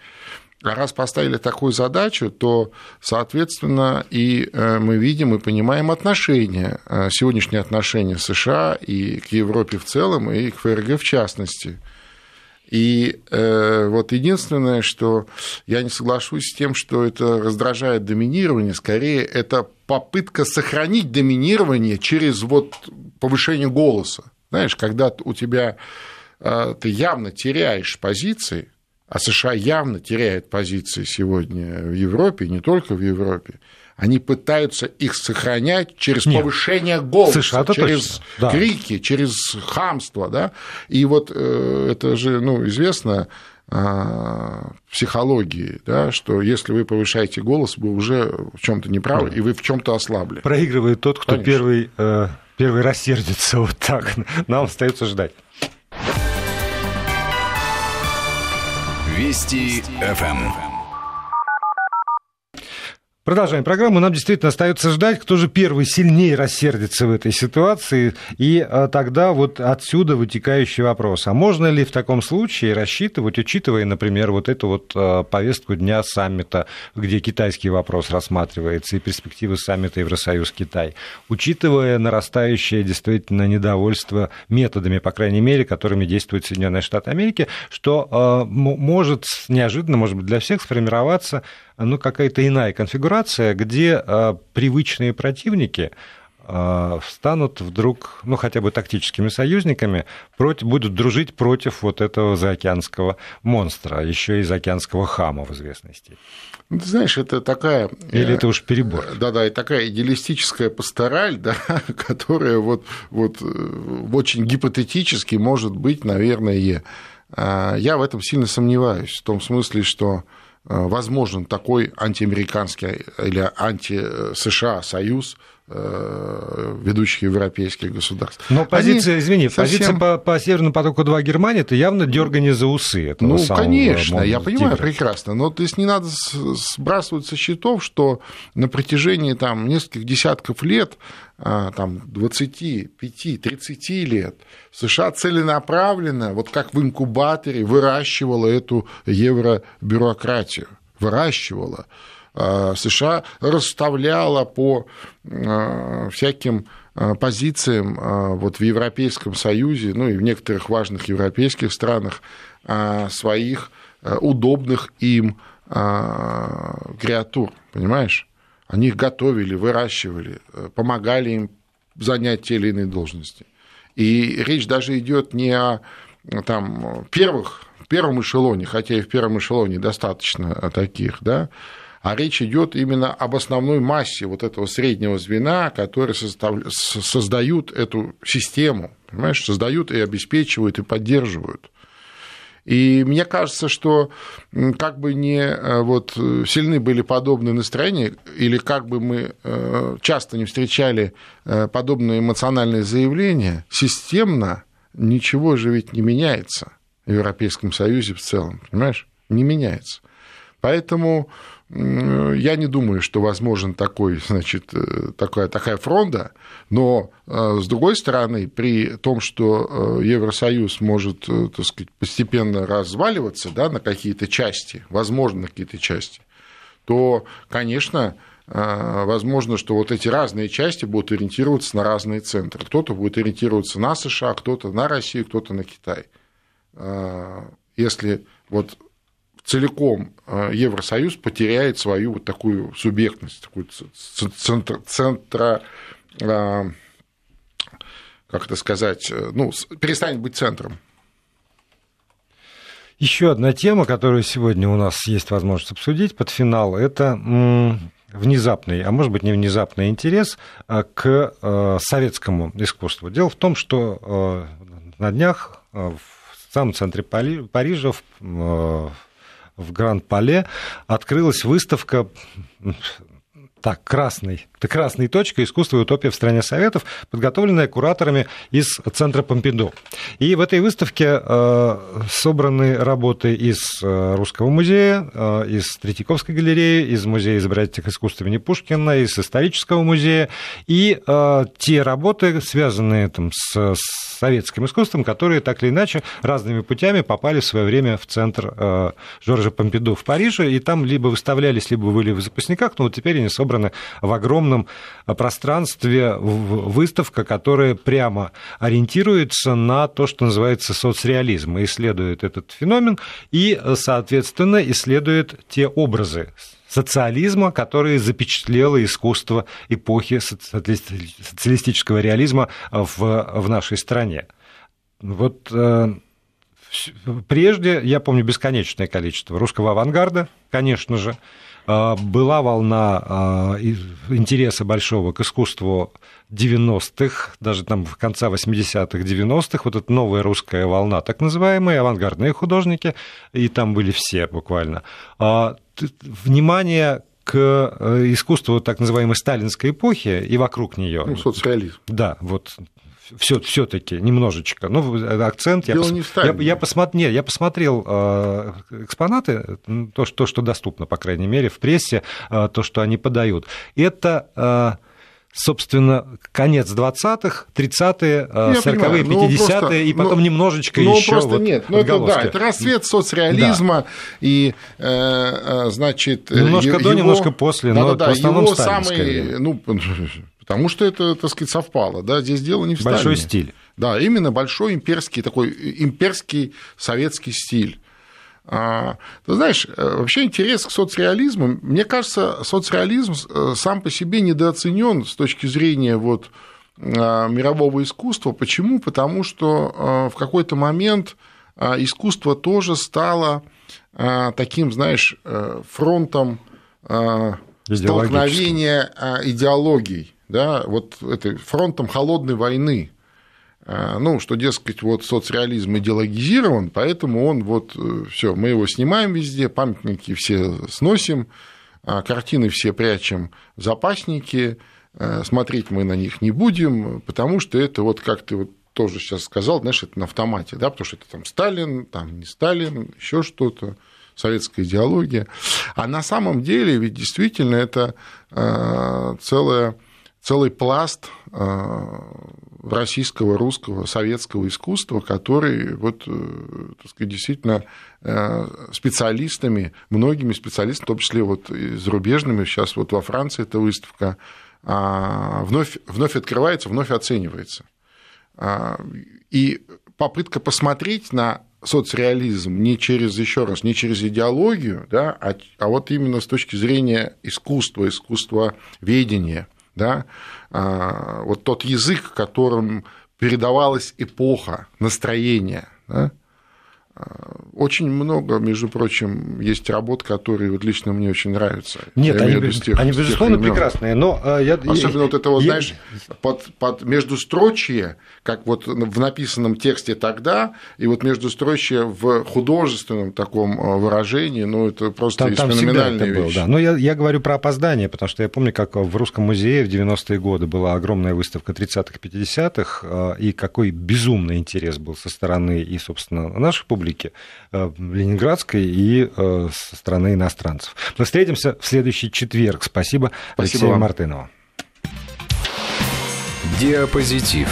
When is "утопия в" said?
275.80-276.14